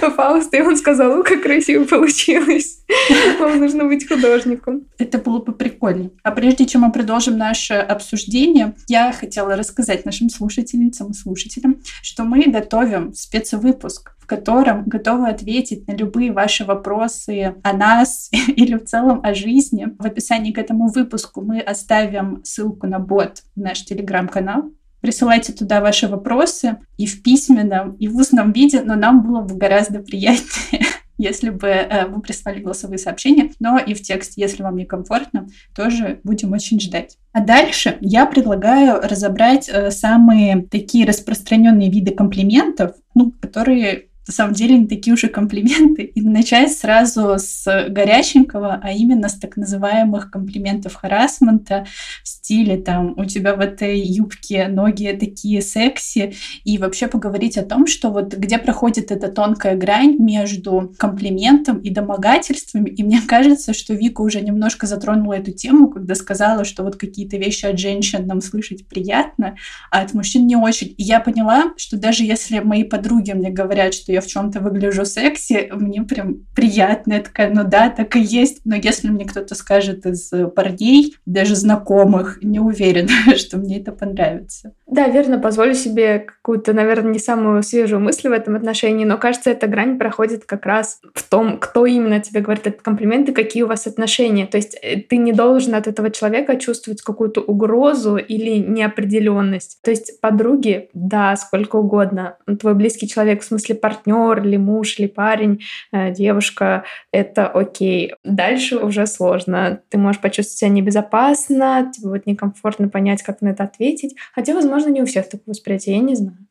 Фауст, 0.16 0.54
и 0.54 0.62
он 0.62 0.76
сказал, 0.76 1.22
как 1.22 1.42
красиво 1.42 1.84
получилось. 1.84 2.84
Вам 3.40 3.58
нужно 3.58 3.84
быть 3.84 4.08
художником. 4.08 4.82
Это 4.98 5.18
было 5.18 5.38
бы 5.38 5.52
прикольно. 5.52 6.10
А 6.22 6.30
прежде 6.30 6.66
чем 6.66 6.82
мы 6.82 6.92
продолжим 6.92 7.36
наше 7.36 7.74
обсуждение, 7.74 8.74
я 8.88 9.12
хотела 9.12 9.56
рассказать 9.56 10.04
нашим 10.04 10.30
слушательницам 10.30 11.10
и 11.10 11.14
слушателям, 11.14 11.80
что 12.02 12.24
мы 12.24 12.44
готовим 12.44 13.12
спецвыпуск 13.14 14.12
котором 14.28 14.84
готовы 14.84 15.28
ответить 15.30 15.88
на 15.88 15.92
любые 15.92 16.32
ваши 16.32 16.64
вопросы 16.64 17.54
о 17.62 17.72
нас 17.72 18.30
или 18.30 18.76
в 18.76 18.84
целом 18.84 19.20
о 19.24 19.34
жизни. 19.34 19.88
В 19.98 20.04
описании 20.04 20.52
к 20.52 20.58
этому 20.58 20.88
выпуску 20.88 21.40
мы 21.40 21.57
оставим 21.60 22.42
ссылку 22.44 22.86
на 22.86 22.98
бот 22.98 23.42
в 23.56 23.60
наш 23.60 23.84
телеграм-канал. 23.84 24.70
Присылайте 25.00 25.52
туда 25.52 25.80
ваши 25.80 26.08
вопросы 26.08 26.78
и 26.96 27.06
в 27.06 27.22
письменном, 27.22 27.92
и 27.92 28.08
в 28.08 28.16
устном 28.16 28.52
виде, 28.52 28.82
но 28.82 28.96
нам 28.96 29.22
было 29.22 29.42
бы 29.42 29.54
гораздо 29.54 30.00
приятнее, 30.00 30.86
если 31.18 31.50
бы 31.50 31.68
э, 31.68 32.06
вы 32.06 32.20
прислали 32.20 32.60
голосовые 32.60 32.98
сообщения, 32.98 33.52
но 33.60 33.78
и 33.78 33.94
в 33.94 34.02
тексте, 34.02 34.40
если 34.40 34.64
вам 34.64 34.76
некомфортно, 34.76 35.46
тоже 35.74 36.20
будем 36.24 36.52
очень 36.52 36.80
ждать. 36.80 37.16
А 37.32 37.40
дальше 37.40 37.96
я 38.00 38.26
предлагаю 38.26 39.00
разобрать 39.00 39.68
э, 39.68 39.92
самые 39.92 40.66
такие 40.68 41.06
распространенные 41.06 41.90
виды 41.90 42.12
комплиментов, 42.12 42.96
ну, 43.14 43.30
которые 43.40 44.07
на 44.28 44.34
самом 44.34 44.52
деле 44.52 44.76
не 44.76 44.86
такие 44.86 45.14
уж 45.14 45.24
и 45.24 45.28
комплименты. 45.28 46.02
И 46.02 46.20
начать 46.20 46.72
сразу 46.72 47.36
с 47.38 47.64
горяченького, 47.88 48.78
а 48.82 48.92
именно 48.92 49.28
с 49.30 49.34
так 49.34 49.56
называемых 49.56 50.30
комплиментов 50.30 50.94
харасмента 50.94 51.86
в 52.22 52.28
стиле 52.28 52.76
там 52.76 53.14
«у 53.16 53.24
тебя 53.24 53.54
в 53.54 53.60
этой 53.60 53.98
юбке 53.98 54.68
ноги 54.68 55.16
такие 55.18 55.62
секси» 55.62 56.34
и 56.64 56.76
вообще 56.76 57.06
поговорить 57.06 57.56
о 57.56 57.62
том, 57.62 57.86
что 57.86 58.10
вот 58.10 58.34
где 58.34 58.58
проходит 58.58 59.10
эта 59.10 59.28
тонкая 59.28 59.76
грань 59.76 60.16
между 60.18 60.92
комплиментом 60.98 61.78
и 61.78 61.88
домогательствами. 61.88 62.90
И 62.90 63.02
мне 63.02 63.22
кажется, 63.26 63.72
что 63.72 63.94
Вика 63.94 64.20
уже 64.20 64.42
немножко 64.42 64.86
затронула 64.86 65.34
эту 65.34 65.52
тему, 65.52 65.88
когда 65.88 66.14
сказала, 66.14 66.64
что 66.64 66.82
вот 66.82 66.96
какие-то 66.96 67.38
вещи 67.38 67.64
от 67.64 67.78
женщин 67.78 68.26
нам 68.26 68.42
слышать 68.42 68.86
приятно, 68.86 69.56
а 69.90 70.02
от 70.02 70.12
мужчин 70.12 70.46
не 70.46 70.56
очень. 70.56 70.94
И 70.98 71.02
я 71.02 71.20
поняла, 71.20 71.72
что 71.78 71.96
даже 71.96 72.24
если 72.24 72.58
мои 72.58 72.84
подруги 72.84 73.32
мне 73.32 73.48
говорят, 73.48 73.94
что 73.94 74.12
я 74.12 74.17
я 74.18 74.20
в 74.20 74.26
чем-то 74.26 74.60
выгляжу 74.60 75.04
секси, 75.04 75.70
мне 75.72 76.02
прям 76.02 76.46
приятно. 76.54 77.14
Я 77.14 77.20
такая, 77.20 77.50
ну 77.50 77.64
да, 77.64 77.90
так 77.90 78.16
и 78.16 78.20
есть. 78.20 78.60
Но 78.64 78.76
если 78.76 79.08
мне 79.08 79.24
кто-то 79.24 79.54
скажет 79.54 80.06
из 80.06 80.30
парней, 80.54 81.16
даже 81.26 81.54
знакомых, 81.54 82.38
не 82.42 82.60
уверена, 82.60 83.08
что 83.36 83.58
мне 83.58 83.80
это 83.80 83.92
понравится. 83.92 84.72
Да, 84.86 85.08
верно, 85.08 85.38
позволю 85.38 85.74
себе 85.74 86.20
какую-то, 86.20 86.72
наверное, 86.72 87.12
не 87.12 87.18
самую 87.18 87.62
свежую 87.62 88.00
мысль 88.00 88.28
в 88.28 88.32
этом 88.32 88.56
отношении, 88.56 89.04
но 89.04 89.18
кажется, 89.18 89.50
эта 89.50 89.66
грань 89.66 89.98
проходит 89.98 90.44
как 90.44 90.66
раз 90.66 91.00
в 91.14 91.22
том, 91.28 91.58
кто 91.58 91.86
именно 91.86 92.20
тебе 92.20 92.40
говорит 92.40 92.66
этот 92.66 92.82
комплимент 92.82 93.28
и 93.28 93.32
какие 93.32 93.62
у 93.62 93.68
вас 93.68 93.86
отношения. 93.86 94.46
То 94.46 94.56
есть 94.56 94.76
э, 94.82 95.00
ты 95.00 95.16
не 95.16 95.32
должен 95.32 95.74
от 95.74 95.86
этого 95.86 96.10
человека 96.10 96.56
чувствовать 96.56 97.02
какую-то 97.02 97.40
угрозу 97.40 98.16
или 98.16 98.58
неопределенность. 98.58 99.78
То 99.82 99.90
есть 99.90 100.20
подруги, 100.20 100.88
да, 100.94 101.36
сколько 101.36 101.76
угодно. 101.76 102.36
Твой 102.60 102.74
близкий 102.74 103.08
человек, 103.08 103.42
в 103.42 103.44
смысле 103.44 103.74
партнер, 103.74 104.07
партнер, 104.08 104.44
или 104.44 104.56
муж, 104.56 104.98
или 104.98 105.06
парень, 105.06 105.60
э, 105.92 106.12
девушка, 106.12 106.84
это 107.12 107.46
окей. 107.46 108.14
Дальше 108.24 108.78
уже 108.78 109.06
сложно. 109.06 109.80
Ты 109.88 109.98
можешь 109.98 110.20
почувствовать 110.20 110.58
себя 110.58 110.70
небезопасно, 110.70 111.90
тебе 111.94 112.08
будет 112.08 112.26
некомфортно 112.26 112.88
понять, 112.88 113.22
как 113.22 113.40
на 113.40 113.48
это 113.48 113.64
ответить. 113.64 114.16
Хотя, 114.34 114.54
возможно, 114.54 114.90
не 114.90 115.02
у 115.02 115.06
всех 115.06 115.28
такое 115.28 115.52
восприятие, 115.52 115.96
я 115.96 116.02
не 116.02 116.14
знаю. 116.14 116.47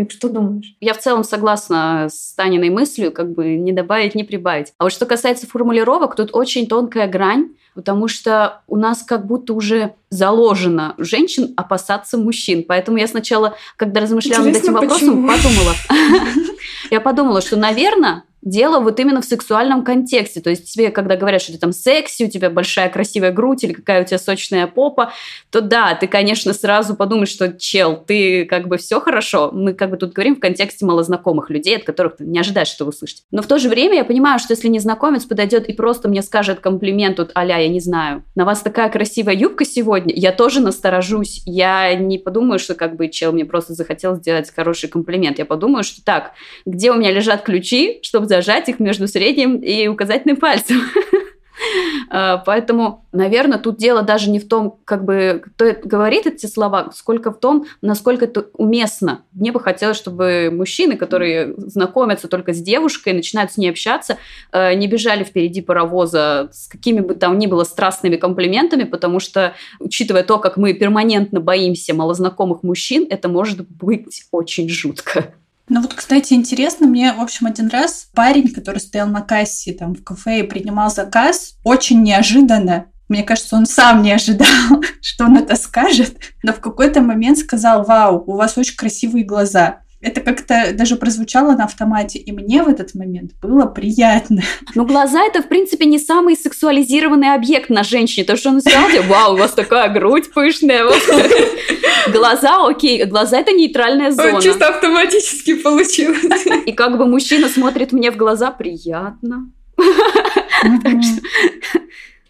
И 0.00 0.08
что 0.08 0.30
думаешь? 0.30 0.74
Я 0.80 0.94
в 0.94 0.98
целом 0.98 1.24
согласна 1.24 2.08
с 2.10 2.32
Таниной 2.34 2.70
мыслью, 2.70 3.12
как 3.12 3.32
бы 3.32 3.56
не 3.56 3.72
добавить, 3.72 4.14
не 4.14 4.24
прибавить. 4.24 4.72
А 4.78 4.84
вот 4.84 4.92
что 4.92 5.04
касается 5.04 5.46
формулировок, 5.46 6.16
тут 6.16 6.30
очень 6.32 6.66
тонкая 6.66 7.06
грань, 7.06 7.50
потому 7.74 8.08
что 8.08 8.62
у 8.66 8.76
нас 8.76 9.02
как 9.02 9.26
будто 9.26 9.52
уже 9.52 9.94
заложено 10.08 10.94
женщин 10.96 11.52
опасаться 11.56 12.16
мужчин. 12.16 12.64
Поэтому 12.66 12.96
я 12.96 13.06
сначала, 13.06 13.56
когда 13.76 14.00
размышляла 14.00 14.48
Интересно, 14.48 14.72
над 14.72 14.82
этим 14.84 14.88
вопросом, 14.88 15.28
почему? 15.28 15.52
подумала. 15.52 16.46
Я 16.90 17.00
подумала, 17.00 17.40
что, 17.40 17.56
наверное, 17.56 18.24
дело 18.42 18.80
вот 18.80 18.98
именно 19.00 19.20
в 19.20 19.24
сексуальном 19.24 19.84
контексте. 19.84 20.40
То 20.40 20.50
есть 20.50 20.72
тебе, 20.72 20.90
когда 20.90 21.16
говорят, 21.16 21.42
что 21.42 21.52
ты 21.52 21.58
там 21.58 21.72
секси, 21.72 22.24
у 22.24 22.30
тебя 22.30 22.50
большая 22.50 22.88
красивая 22.88 23.32
грудь 23.32 23.64
или 23.64 23.72
какая 23.72 24.02
у 24.02 24.04
тебя 24.04 24.18
сочная 24.18 24.66
попа, 24.66 25.12
то 25.50 25.60
да, 25.60 25.94
ты, 25.94 26.06
конечно, 26.06 26.52
сразу 26.52 26.94
подумаешь, 26.94 27.28
что 27.28 27.52
чел, 27.52 27.96
ты 27.96 28.44
как 28.44 28.68
бы 28.68 28.78
все 28.78 29.00
хорошо. 29.00 29.50
Мы 29.52 29.74
как 29.74 29.90
бы 29.90 29.96
тут 29.96 30.12
говорим 30.12 30.36
в 30.36 30.40
контексте 30.40 30.84
малознакомых 30.86 31.50
людей, 31.50 31.76
от 31.76 31.84
которых 31.84 32.16
ты 32.16 32.24
не 32.24 32.38
ожидаешь 32.38 32.68
что 32.68 32.84
услышать. 32.84 33.24
Но 33.30 33.42
в 33.42 33.46
то 33.46 33.58
же 33.58 33.68
время 33.68 33.96
я 33.96 34.04
понимаю, 34.04 34.38
что 34.38 34.54
если 34.54 34.68
незнакомец 34.68 35.24
подойдет 35.24 35.68
и 35.68 35.72
просто 35.72 36.08
мне 36.08 36.22
скажет 36.22 36.60
комплимент 36.60 37.18
вот 37.18 37.32
а 37.34 37.44
я 37.44 37.68
не 37.68 37.80
знаю, 37.80 38.24
на 38.34 38.44
вас 38.44 38.60
такая 38.60 38.88
красивая 38.90 39.34
юбка 39.34 39.64
сегодня, 39.64 40.14
я 40.14 40.32
тоже 40.32 40.60
насторожусь. 40.60 41.42
Я 41.46 41.94
не 41.94 42.18
подумаю, 42.18 42.58
что 42.58 42.74
как 42.74 42.96
бы 42.96 43.08
чел 43.08 43.32
мне 43.32 43.44
просто 43.44 43.74
захотел 43.74 44.16
сделать 44.16 44.52
хороший 44.54 44.88
комплимент. 44.88 45.38
Я 45.38 45.44
подумаю, 45.44 45.84
что 45.84 46.04
так, 46.04 46.32
где 46.64 46.90
у 46.90 46.94
меня 46.94 47.10
лежат 47.10 47.42
ключи, 47.42 47.98
чтобы 48.02 48.26
зажать 48.30 48.68
их 48.68 48.78
между 48.78 49.08
средним 49.08 49.56
и 49.56 49.88
указательным 49.88 50.36
пальцем. 50.36 50.80
А, 52.08 52.38
поэтому, 52.38 53.04
наверное, 53.12 53.58
тут 53.58 53.76
дело 53.76 54.02
даже 54.02 54.30
не 54.30 54.40
в 54.40 54.48
том, 54.48 54.78
как 54.84 55.04
бы 55.04 55.42
кто 55.44 55.66
говорит 55.84 56.26
эти 56.26 56.46
слова, 56.46 56.90
сколько 56.94 57.30
в 57.30 57.38
том, 57.38 57.66
насколько 57.82 58.24
это 58.24 58.46
уместно. 58.54 59.24
Мне 59.32 59.52
бы 59.52 59.60
хотелось, 59.60 59.96
чтобы 59.96 60.50
мужчины, 60.52 60.96
которые 60.96 61.54
знакомятся 61.56 62.28
только 62.28 62.52
с 62.52 62.60
девушкой, 62.60 63.12
начинают 63.12 63.52
с 63.52 63.58
ней 63.58 63.68
общаться, 63.68 64.16
э, 64.52 64.74
не 64.74 64.86
бежали 64.86 65.22
впереди 65.22 65.60
паровоза 65.60 66.48
с 66.52 66.66
какими 66.66 67.00
бы 67.00 67.14
там 67.14 67.38
ни 67.38 67.46
было 67.46 67.64
страстными 67.64 68.16
комплиментами, 68.16 68.84
потому 68.84 69.20
что, 69.20 69.54
учитывая 69.78 70.24
то, 70.24 70.38
как 70.38 70.56
мы 70.56 70.72
перманентно 70.72 71.40
боимся 71.40 71.94
малознакомых 71.94 72.62
мужчин, 72.62 73.06
это 73.08 73.28
может 73.28 73.68
быть 73.68 74.24
очень 74.32 74.68
жутко. 74.68 75.34
Ну 75.70 75.80
вот, 75.80 75.94
кстати, 75.94 76.34
интересно, 76.34 76.86
мне, 76.86 77.12
в 77.12 77.20
общем, 77.20 77.46
один 77.46 77.68
раз 77.68 78.08
парень, 78.12 78.52
который 78.52 78.78
стоял 78.78 79.08
на 79.08 79.22
кассе 79.22 79.72
там 79.72 79.94
в 79.94 80.04
кафе 80.04 80.40
и 80.40 80.42
принимал 80.42 80.90
заказ, 80.90 81.54
очень 81.64 82.02
неожиданно 82.02 82.86
мне 83.10 83.24
кажется, 83.24 83.56
он 83.56 83.66
сам 83.66 84.02
не 84.02 84.12
ожидал, 84.12 84.46
что 85.02 85.24
он 85.24 85.36
это 85.36 85.56
скажет, 85.56 86.16
но 86.44 86.52
в 86.52 86.60
какой-то 86.60 87.02
момент 87.02 87.38
сказал, 87.38 87.84
вау, 87.84 88.22
у 88.24 88.36
вас 88.36 88.56
очень 88.56 88.76
красивые 88.76 89.24
глаза 89.24 89.80
это 90.02 90.22
как-то 90.22 90.72
даже 90.72 90.96
прозвучало 90.96 91.54
на 91.56 91.64
автомате, 91.64 92.18
и 92.18 92.32
мне 92.32 92.62
в 92.62 92.68
этот 92.68 92.94
момент 92.94 93.32
было 93.42 93.66
приятно. 93.66 94.42
Ну, 94.74 94.86
глаза— 94.86 95.22
это, 95.26 95.42
в 95.42 95.48
принципе, 95.48 95.84
не 95.84 95.98
самый 95.98 96.36
сексуализированный 96.36 97.34
объект 97.34 97.68
на 97.70 97.82
женщине. 97.82 98.24
То, 98.24 98.36
что 98.36 98.50
он 98.50 98.60
сказал, 98.60 98.88
вау, 99.08 99.34
у 99.34 99.36
вас 99.36 99.52
такая 99.52 99.88
грудь 99.90 100.32
пышная. 100.32 100.84
Глаза, 102.12 102.66
окей, 102.66 103.04
глаза— 103.04 103.38
это 103.40 103.52
нейтральная 103.52 104.10
зона. 104.10 104.40
Чисто 104.40 104.68
автоматически 104.68 105.54
получилось. 105.54 106.46
И 106.66 106.72
как 106.72 106.96
бы 106.96 107.06
мужчина 107.06 107.48
смотрит 107.48 107.92
мне 107.92 108.10
в 108.10 108.16
глаза, 108.16 108.50
приятно. 108.50 109.50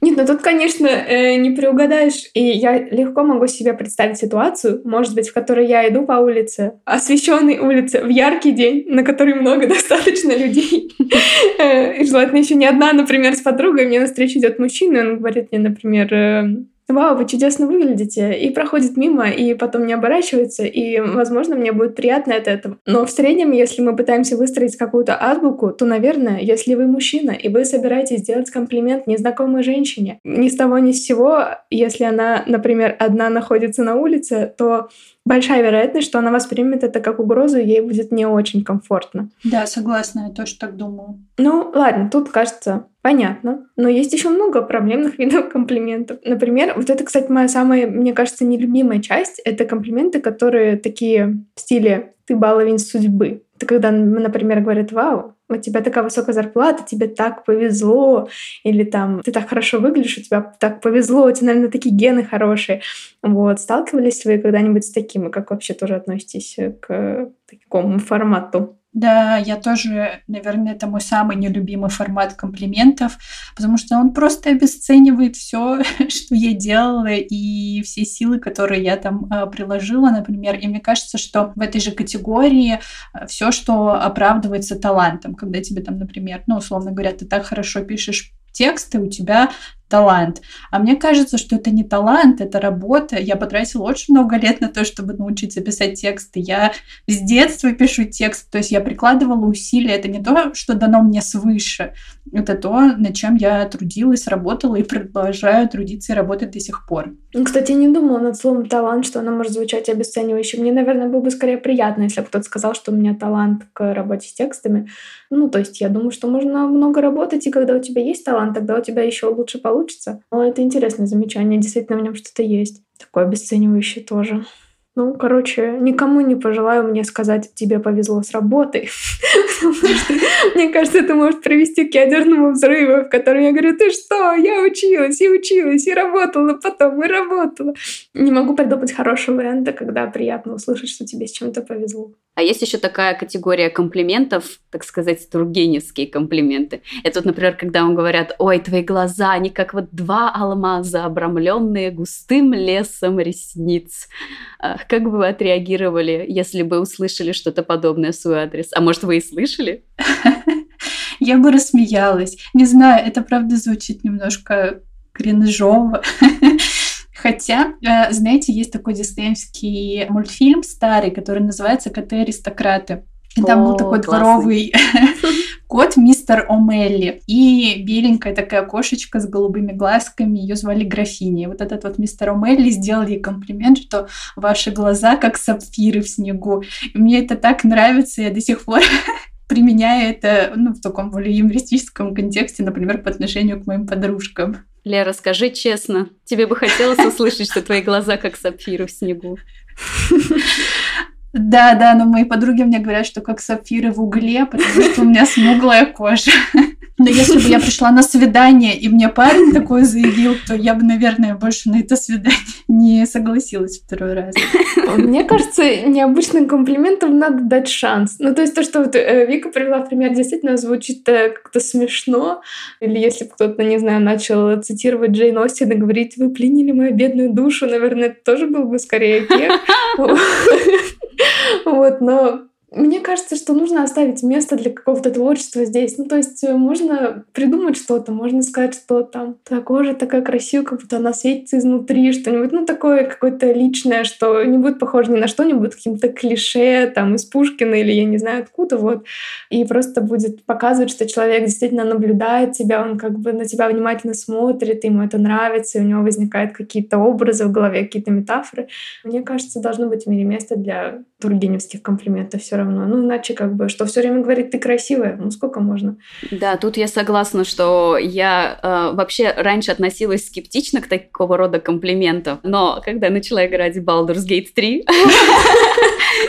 Нет, 0.01 0.17
ну 0.17 0.27
тут, 0.27 0.41
конечно, 0.41 0.87
э, 0.87 1.37
не 1.37 1.51
приугадаешь. 1.51 2.31
И 2.33 2.43
я 2.43 2.79
легко 2.79 3.23
могу 3.23 3.47
себе 3.47 3.75
представить 3.75 4.17
ситуацию, 4.17 4.81
может 4.85 5.15
быть, 5.15 5.29
в 5.29 5.35
которой 5.35 5.67
я 5.67 5.87
иду 5.89 6.07
по 6.07 6.15
улице, 6.15 6.73
освещенной 6.85 7.59
улице, 7.59 8.03
в 8.03 8.09
яркий 8.09 8.53
день, 8.53 8.85
на 8.89 9.03
который 9.03 9.35
много 9.35 9.67
достаточно 9.69 10.33
людей. 10.33 10.93
Э, 11.59 12.01
и 12.01 12.05
желательно 12.07 12.39
еще 12.39 12.55
не 12.55 12.67
одна, 12.67 12.93
например, 12.93 13.35
с 13.35 13.41
подругой. 13.41 13.87
Мне 13.87 14.01
навстречу 14.01 14.39
идет 14.39 14.59
мужчина, 14.59 14.97
и 14.97 15.01
он 15.01 15.19
говорит 15.19 15.49
мне, 15.53 15.61
например, 15.61 16.15
э, 16.15 16.45
вау, 16.92 17.16
вы 17.16 17.26
чудесно 17.26 17.66
выглядите, 17.66 18.33
и 18.38 18.50
проходит 18.50 18.96
мимо, 18.96 19.29
и 19.31 19.55
потом 19.55 19.87
не 19.87 19.92
оборачивается, 19.92 20.64
и, 20.64 21.00
возможно, 21.00 21.57
мне 21.57 21.72
будет 21.72 21.96
приятно 21.96 22.37
от 22.37 22.48
этого. 22.48 22.79
Но 22.87 23.05
в 23.05 23.11
среднем, 23.11 23.53
если 23.53 23.83
мы 23.83 23.96
пытаемся 23.96 24.37
выстроить 24.37 24.76
какую-то 24.76 25.16
азбуку, 25.20 25.70
то, 25.70 25.85
наверное, 25.85 26.40
если 26.40 26.74
вы 26.74 26.87
мужчина, 26.87 27.31
и 27.31 27.48
вы 27.48 27.64
собираетесь 27.64 28.20
сделать 28.20 28.50
комплимент 28.50 29.07
незнакомой 29.07 29.62
женщине, 29.62 30.20
ни 30.24 30.48
с 30.48 30.57
того 30.57 30.79
ни 30.79 30.92
с 30.92 31.05
сего, 31.05 31.44
если 31.70 32.05
она, 32.05 32.44
например, 32.46 32.96
одна 32.98 33.31
находится 33.31 33.83
на 33.83 33.96
улице, 33.96 34.53
то 34.57 34.88
большая 35.25 35.63
вероятность, 35.63 36.09
что 36.09 36.19
она 36.19 36.31
воспримет 36.31 36.85
это 36.85 37.01
как 37.01 37.19
угрозу, 37.19 37.59
и 37.59 37.67
ей 37.67 37.81
будет 37.81 38.13
не 38.13 38.27
очень 38.27 38.65
комфортно. 38.65 39.31
Да, 39.45 39.67
согласна, 39.67 40.27
я 40.29 40.35
тоже 40.35 40.59
так 40.59 40.77
думаю. 40.77 41.19
Ну, 41.39 41.71
ладно, 41.75 42.09
тут 42.11 42.31
кажется 42.31 42.87
понятно. 43.03 43.67
Но 43.77 43.89
есть 43.89 44.13
еще 44.13 44.29
много 44.29 44.63
проблемных 44.63 45.19
видов 45.19 45.49
комплиментов. 45.49 46.19
Например, 46.25 46.75
вот 46.77 46.91
это, 46.91 47.05
кстати, 47.05 47.31
моя 47.31 47.49
самая, 47.49 47.87
мне 47.87 48.13
кажется, 48.13 48.45
нелюбимая 48.45 49.01
часть. 49.01 49.41
Это 49.45 49.65
комплименты, 49.65 50.21
которые 50.21 50.77
такие 50.77 51.45
в 51.55 51.61
стиле 51.61 52.15
«ты 52.27 52.37
баловень 52.37 52.79
судьбы». 52.79 53.43
Это 53.61 53.66
когда, 53.66 53.90
например, 53.90 54.62
говорят 54.62 54.90
«Вау, 54.90 55.35
у 55.51 55.57
тебя 55.57 55.83
такая 55.83 56.03
высокая 56.03 56.33
зарплата, 56.33 56.83
тебе 56.87 57.09
так 57.09 57.44
повезло», 57.44 58.31
или 58.64 58.85
там 58.85 59.20
«ты 59.20 59.33
так 59.33 59.51
хорошо 59.51 59.81
выглядишь, 59.81 60.16
у 60.16 60.23
тебя 60.23 60.40
так 60.59 60.81
повезло, 60.81 61.27
у 61.27 61.31
тебя, 61.31 61.49
наверное, 61.49 61.70
такие 61.70 61.94
гены 61.94 62.25
хорошие». 62.25 62.81
Вот. 63.23 63.61
Сталкивались 63.61 64.25
вы 64.25 64.38
когда-нибудь 64.38 64.87
с 64.87 64.92
таким? 64.92 65.29
И 65.29 65.31
как 65.31 65.51
вообще 65.51 65.75
тоже 65.75 65.96
относитесь 65.96 66.57
к 66.81 67.31
такому 67.46 67.99
формату? 67.99 68.80
Да, 68.92 69.37
я 69.37 69.57
тоже, 69.57 70.22
наверное, 70.26 70.72
это 70.72 70.88
мой 70.88 71.00
самый 71.00 71.37
нелюбимый 71.37 71.90
формат 71.90 72.35
комплиментов, 72.35 73.18
потому 73.55 73.79
что 73.79 73.96
он 73.96 74.12
просто 74.12 74.50
обесценивает 74.50 75.37
все, 75.37 75.83
что 76.09 76.35
я 76.35 76.55
делала, 76.55 77.07
и 77.07 77.83
все 77.83 78.05
силы, 78.05 78.40
которые 78.40 78.83
я 78.83 78.96
там 78.96 79.26
э, 79.33 79.46
приложила, 79.46 80.11
например. 80.11 80.57
И 80.57 80.66
мне 80.66 80.81
кажется, 80.81 81.18
что 81.18 81.53
в 81.55 81.61
этой 81.61 81.81
же 81.81 81.92
категории 81.92 82.81
а, 83.12 83.26
все, 83.26 83.53
что 83.53 83.90
оправдывается 83.94 84.74
талантом, 84.74 85.37
когда 85.37 85.61
тебе 85.61 85.83
там, 85.83 85.96
например, 85.96 86.42
ну, 86.48 86.57
условно 86.57 86.90
говоря, 86.90 87.12
ты 87.12 87.26
так 87.26 87.44
хорошо 87.44 87.85
пишешь 87.85 88.33
тексты, 88.53 88.98
у 88.98 89.09
тебя 89.09 89.50
талант. 89.90 90.40
А 90.70 90.79
мне 90.79 90.96
кажется, 90.96 91.37
что 91.37 91.57
это 91.57 91.70
не 91.70 91.85
талант, 91.85 92.40
это 92.40 92.61
работа. 92.61 93.18
Я 93.18 93.37
потратила 93.37 93.83
очень 93.83 94.14
много 94.14 94.37
лет 94.37 94.61
на 94.61 94.68
то, 94.68 94.85
чтобы 94.85 95.12
научиться 95.14 95.61
писать 95.61 96.00
тексты. 96.00 96.40
Я 96.40 96.72
с 97.07 97.18
детства 97.18 97.72
пишу 97.72 98.05
текст, 98.05 98.50
то 98.50 98.59
есть 98.59 98.70
я 98.70 98.81
прикладывала 98.81 99.44
усилия. 99.44 99.96
Это 99.96 100.09
не 100.09 100.22
то, 100.22 100.55
что 100.55 100.74
дано 100.74 101.03
мне 101.03 101.20
свыше. 101.20 101.92
Это 102.33 102.55
то, 102.55 102.81
над 102.81 103.14
чем 103.14 103.35
я 103.35 103.64
трудилась, 103.66 104.29
работала 104.29 104.76
и 104.76 104.83
продолжаю 104.83 105.68
трудиться 105.68 106.12
и 106.12 106.16
работать 106.16 106.53
до 106.53 106.61
сих 106.61 106.87
пор. 106.87 107.12
Кстати, 107.44 107.72
не 107.72 107.88
думала 107.88 108.18
над 108.18 108.37
словом 108.37 108.66
талант, 108.66 109.05
что 109.05 109.18
оно 109.18 109.33
может 109.33 109.53
звучать 109.53 109.88
обесценивающе. 109.88 110.61
Мне, 110.61 110.72
наверное, 110.72 111.09
было 111.09 111.20
бы 111.20 111.31
скорее 111.31 111.59
приятно, 111.59 112.05
если 112.05 112.20
бы 112.20 112.29
кто-то 112.29 112.44
сказал, 112.44 112.74
что 112.74 112.92
у 112.92 112.94
меня 112.94 113.14
талант 113.14 113.64
к 113.72 113.94
работе 113.94 114.29
с 114.29 114.33
текстами. 114.33 114.88
Ну, 115.31 115.49
то 115.49 115.61
есть 115.61 115.81
я 115.81 115.88
думаю, 115.88 116.11
что 116.11 116.29
можно 116.29 116.66
много 116.66 117.01
работать, 117.01 117.47
и 117.47 117.51
когда 117.51 117.77
у 117.77 117.81
тебя 117.81 118.03
есть 118.03 118.25
талант, 118.25 118.55
тогда 118.55 118.79
у 118.79 118.83
тебя 118.83 119.03
еще 119.03 119.27
лучше 119.27 119.59
получится. 119.59 120.23
Но 120.33 120.45
это 120.45 120.61
интересное 120.61 121.07
замечание, 121.07 121.61
действительно 121.61 121.99
в 121.99 122.03
нем 122.03 122.16
что-то 122.16 122.43
есть. 122.43 122.83
Такое 122.99 123.25
обесценивающее 123.25 124.05
тоже. 124.05 124.45
Ну, 124.97 125.14
короче, 125.14 125.79
никому 125.81 126.21
не 126.21 126.35
пожелаю 126.35 126.88
мне 126.88 127.05
сказать, 127.05 127.55
тебе 127.55 127.79
повезло 127.79 128.23
с 128.23 128.33
работой. 128.33 128.90
Мне 130.57 130.69
кажется, 130.71 130.99
это 130.99 131.14
может 131.14 131.43
привести 131.43 131.85
к 131.85 131.95
ядерному 131.95 132.51
взрыву, 132.51 133.05
в 133.05 133.09
котором 133.09 133.40
я 133.40 133.53
говорю, 133.53 133.77
ты 133.79 133.90
что, 133.93 134.35
я 134.35 134.62
училась 134.62 135.21
и 135.21 135.29
училась, 135.29 135.87
и 135.87 135.95
работала 135.95 136.55
потом, 136.55 137.03
и 137.05 137.07
работала. 137.07 137.73
Не 138.14 138.33
могу 138.33 138.57
придумать 138.57 138.93
хорошего 138.93 139.37
варианта, 139.37 139.73
когда 139.73 140.07
приятно 140.07 140.55
услышать, 140.55 140.90
что 140.90 141.07
тебе 141.07 141.29
с 141.29 141.33
чем-то 141.33 141.62
повезло. 141.62 142.12
А 142.37 142.43
есть 142.43 142.62
еще 142.62 142.79
такая 142.79 143.14
категория 143.14 143.69
комплиментов, 143.71 144.61
так 144.71 144.85
сказать, 144.85 145.29
тургеневские 145.29 146.07
комплименты. 146.07 146.81
Это 147.03 147.19
вот, 147.19 147.27
например, 147.27 147.57
когда 147.57 147.83
вам 147.83 147.95
говорят, 147.95 148.35
ой, 148.38 148.61
твои 148.61 148.83
глаза, 148.83 149.33
они 149.33 149.51
как 149.51 149.75
вот 149.75 149.88
два 149.90 150.31
алмаза, 150.31 151.05
обрамленные 151.05 151.90
густым 151.90 152.55
лесом 152.55 153.19
ресниц. 153.19 154.09
А 154.59 154.79
как 154.88 155.03
бы 155.03 155.11
вы 155.11 155.29
отреагировали, 155.29 156.25
если 156.29 156.62
бы 156.62 156.81
услышали 156.81 157.33
что-то 157.33 157.62
подобное 157.62 158.12
в 158.12 158.16
свой 158.16 158.43
адрес? 158.43 158.71
А 158.75 158.81
может, 158.81 159.03
вы 159.03 159.19
и 159.19 159.21
слышали? 159.21 159.85
Я 161.21 161.37
бы 161.37 161.51
рассмеялась. 161.51 162.38
Не 162.55 162.64
знаю, 162.64 163.07
это 163.07 163.23
правда 163.23 163.57
звучит 163.57 164.05
немножко 164.05 164.81
кринжово. 165.12 166.03
Хотя, 167.23 167.75
э, 167.83 168.13
знаете, 168.13 168.53
есть 168.53 168.73
такой 168.73 168.95
диснеевский 168.95 170.07
мультфильм 170.09 170.63
старый, 170.63 171.11
который 171.11 171.43
называется 171.43 171.91
«Коты-аристократы». 171.91 173.05
И 173.37 173.43
там 173.43 173.63
О, 173.63 173.67
был 173.67 173.77
такой 173.77 174.03
классный. 174.03 174.25
дворовый 174.25 174.73
кот 175.67 175.97
мистер 175.97 176.47
О'Мелли. 176.49 177.21
И 177.27 177.83
беленькая 177.85 178.35
такая 178.35 178.65
кошечка 178.65 179.21
с 179.21 179.29
голубыми 179.29 179.73
глазками, 179.73 180.39
ее 180.39 180.57
звали 180.57 180.83
Графиней. 180.83 181.47
Вот 181.47 181.61
этот 181.61 181.85
вот 181.85 181.99
мистер 181.99 182.31
О'Мелли 182.31 182.71
сделал 182.71 183.07
ей 183.07 183.21
комплимент, 183.21 183.79
что 183.79 184.09
ваши 184.35 184.71
глаза 184.71 185.17
как 185.17 185.37
сапфиры 185.37 186.01
в 186.01 186.09
снегу. 186.09 186.63
И 186.93 186.99
мне 186.99 187.23
это 187.23 187.37
так 187.37 187.65
нравится, 187.65 188.23
я 188.23 188.31
до 188.31 188.41
сих 188.41 188.65
пор 188.65 188.81
применяю 189.47 190.11
это 190.11 190.53
ну, 190.57 190.73
в 190.73 190.81
таком 190.81 191.11
более 191.11 191.37
юмористическом 191.37 192.15
контексте, 192.15 192.63
например, 192.63 193.03
по 193.03 193.11
отношению 193.11 193.63
к 193.63 193.67
моим 193.67 193.87
подружкам. 193.87 194.65
Лера, 194.85 195.12
скажи 195.12 195.51
честно, 195.51 196.09
тебе 196.25 196.47
бы 196.47 196.57
хотелось 196.57 196.99
услышать, 196.99 197.51
что 197.51 197.61
твои 197.62 197.83
глаза 197.83 198.16
как 198.16 198.37
сапфиры 198.37 198.87
в 198.87 198.90
снегу? 198.90 199.38
Да, 201.33 201.75
да, 201.75 201.95
но 201.95 202.07
мои 202.07 202.25
подруги 202.25 202.62
мне 202.62 202.81
говорят, 202.81 203.07
что 203.07 203.21
как 203.21 203.40
сапфиры 203.40 203.93
в 203.93 204.03
угле, 204.03 204.47
потому 204.47 204.83
что 204.83 205.03
у 205.03 205.05
меня 205.05 205.25
смуглая 205.27 205.87
кожа. 205.87 206.33
Но 206.99 207.09
если 207.09 207.38
бы 207.38 207.49
я 207.49 207.61
пришла 207.61 207.93
на 207.93 208.03
свидание, 208.03 208.77
и 208.77 208.88
мне 208.88 209.09
парень 209.09 209.53
такой 209.53 209.85
заявил, 209.85 210.35
то 210.47 210.55
я 210.55 210.75
бы, 210.75 210.83
наверное, 210.83 211.35
больше 211.35 211.71
на 211.71 211.81
это 211.81 211.97
свидание 211.97 212.37
не 212.81 213.07
согласилась 213.07 213.81
второй 213.81 214.14
раз. 214.14 214.35
Мне 214.97 215.25
кажется, 215.25 215.62
необычным 215.62 216.49
комплиментам 216.49 217.19
надо 217.19 217.45
дать 217.45 217.69
шанс. 217.69 218.16
Ну, 218.19 218.35
то 218.35 218.43
есть 218.43 218.55
то, 218.55 218.62
что 218.62 218.81
вот 218.81 218.97
э, 218.97 219.27
Вика 219.27 219.51
привела 219.51 219.81
в 219.81 219.88
пример, 219.88 220.14
действительно 220.14 220.57
звучит 220.57 221.09
э, 221.09 221.31
как-то 221.31 221.61
смешно. 221.61 222.43
Или 222.81 222.99
если 222.99 223.25
кто-то, 223.25 223.62
не 223.62 223.79
знаю, 223.79 224.01
начал 224.01 224.61
цитировать 224.62 225.11
Джейн 225.11 225.38
Остин 225.38 225.71
и 225.71 225.75
говорить, 225.75 226.16
вы 226.16 226.31
пленили 226.31 226.73
мою 226.73 226.95
бедную 226.95 227.33
душу, 227.33 227.66
наверное, 227.66 228.09
это 228.09 228.19
тоже 228.25 228.47
был 228.47 228.64
бы 228.64 228.79
скорее 228.79 229.25
эффект. 229.25 229.61
Вот, 231.64 232.01
но 232.01 232.50
мне 232.73 233.01
кажется, 233.01 233.35
что 233.35 233.53
нужно 233.53 233.83
оставить 233.83 234.23
место 234.23 234.57
для 234.57 234.71
какого-то 234.71 235.11
творчества 235.11 235.65
здесь. 235.65 235.99
Ну, 235.99 236.05
то 236.05 236.17
есть 236.17 236.45
э, 236.45 236.55
можно 236.55 237.25
придумать 237.33 237.77
что-то, 237.77 238.13
можно 238.13 238.43
сказать, 238.43 238.75
что 238.75 239.03
там 239.03 239.37
такая 239.43 239.61
кожа 239.63 239.95
такая 239.95 240.23
красивая, 240.23 240.65
как 240.65 240.81
будто 240.81 240.99
она 240.99 241.13
светится 241.13 241.59
изнутри, 241.59 242.13
что-нибудь, 242.13 242.53
ну, 242.53 242.65
такое 242.65 243.05
какое-то 243.05 243.51
личное, 243.51 244.05
что 244.05 244.45
не 244.45 244.57
будет 244.57 244.79
похоже 244.79 245.11
ни 245.11 245.19
на 245.19 245.27
что, 245.27 245.43
не 245.43 245.55
будет 245.55 245.75
каким-то 245.75 246.09
клише, 246.11 246.87
там, 246.95 247.17
из 247.17 247.25
Пушкина 247.25 247.75
или 247.75 247.91
я 247.91 248.05
не 248.05 248.19
знаю 248.19 248.45
откуда, 248.45 248.77
вот. 248.77 249.05
И 249.51 249.65
просто 249.65 250.01
будет 250.01 250.45
показывать, 250.45 250.91
что 250.91 251.09
человек 251.09 251.47
действительно 251.47 251.85
наблюдает 251.85 252.53
тебя, 252.53 252.83
он 252.83 252.99
как 252.99 253.19
бы 253.19 253.33
на 253.33 253.47
тебя 253.47 253.69
внимательно 253.69 254.15
смотрит, 254.15 254.85
ему 254.85 255.03
это 255.03 255.19
нравится, 255.19 255.79
и 255.79 255.81
у 255.81 255.85
него 255.85 256.03
возникают 256.03 256.53
какие-то 256.53 256.99
образы 256.99 257.47
в 257.47 257.53
голове, 257.53 257.83
какие-то 257.83 258.13
метафоры. 258.13 258.69
Мне 259.03 259.23
кажется, 259.23 259.61
должно 259.61 259.89
быть 259.89 260.05
в 260.05 260.07
мире 260.09 260.25
место 260.25 260.55
для 260.55 261.03
тургеневских 261.21 261.83
комплиментов 261.83 262.43
все 262.43 262.60
равно. 262.61 262.87
Ну, 262.87 263.05
иначе 263.05 263.35
как 263.35 263.55
бы, 263.55 263.68
что 263.68 263.85
все 263.85 264.01
время 264.01 264.23
говорит, 264.23 264.51
ты 264.51 264.59
красивая, 264.59 265.16
ну 265.16 265.31
сколько 265.31 265.61
можно? 265.61 265.96
Да, 266.31 266.57
тут 266.57 266.77
я 266.77 266.88
согласна, 266.88 267.44
что 267.44 267.96
я 267.99 268.59
э, 268.62 268.94
вообще 268.94 269.33
раньше 269.37 269.73
относилась 269.73 270.27
скептично 270.27 270.81
к 270.81 270.87
такого 270.87 271.37
рода 271.37 271.61
комплиментам, 271.61 272.40
но 272.42 272.81
когда 272.85 273.11
начала 273.11 273.46
играть 273.46 273.77
в 273.77 273.85
Baldur's 273.85 274.27
Gate 274.27 274.49
3, 274.55 274.87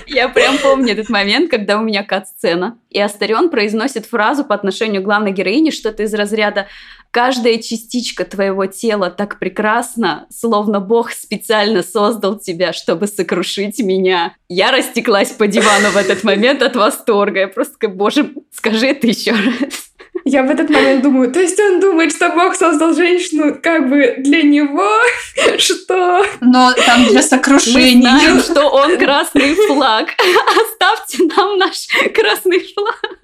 я 0.08 0.30
прям 0.30 0.58
помню 0.58 0.94
этот 0.94 1.10
момент, 1.10 1.50
когда 1.50 1.80
у 1.80 1.84
меня 1.84 2.04
кат-сцена, 2.04 2.78
и 2.90 3.00
Астарион 3.00 3.50
произносит 3.50 4.06
фразу 4.06 4.44
по 4.44 4.56
отношению 4.56 5.02
к 5.02 5.06
главной 5.06 5.32
героине, 5.32 5.72
что-то 5.72 6.04
из 6.04 6.14
разряда 6.14 6.68
Каждая 7.12 7.58
частичка 7.58 8.24
твоего 8.24 8.68
тела 8.68 9.10
так 9.10 9.38
прекрасна, 9.38 10.28
словно 10.30 10.80
Бог 10.80 11.12
специально 11.12 11.84
создал 11.84 12.40
тебя, 12.40 12.72
чтобы 12.72 13.08
сокрушить 13.08 13.80
меня. 13.80 14.34
Я 14.48 14.72
растеклась 14.72 15.32
по 15.32 15.46
дивану 15.46 15.90
в 15.90 15.98
этот 15.98 16.24
момент 16.24 16.62
от 16.62 16.78
восторга. 16.78 17.42
Я 17.42 17.48
просто 17.50 17.74
такая, 17.74 17.94
боже, 17.94 18.34
скажи 18.54 18.88
это 18.88 19.08
еще 19.08 19.32
раз. 19.32 19.91
Я 20.24 20.44
в 20.44 20.52
этот 20.52 20.70
момент 20.70 21.02
думаю, 21.02 21.32
то 21.32 21.40
есть 21.40 21.60
он 21.60 21.80
думает, 21.80 22.12
что 22.12 22.30
Бог 22.30 22.56
создал 22.56 22.94
женщину 22.94 23.58
как 23.62 23.90
бы 23.90 24.16
для 24.20 24.44
него, 24.44 24.88
что... 25.58 26.26
Но 26.42 26.72
там 26.86 27.06
для 27.08 27.22
сокрушения. 27.22 27.96
Мы 27.96 28.02
знаем, 28.02 28.40
что 28.44 28.68
он 28.68 28.98
красный 29.00 29.56
флаг. 29.68 30.10
Оставьте 30.62 31.24
нам 31.36 31.58
наш 31.58 31.88
красный 32.14 32.60
флаг. 32.74 33.22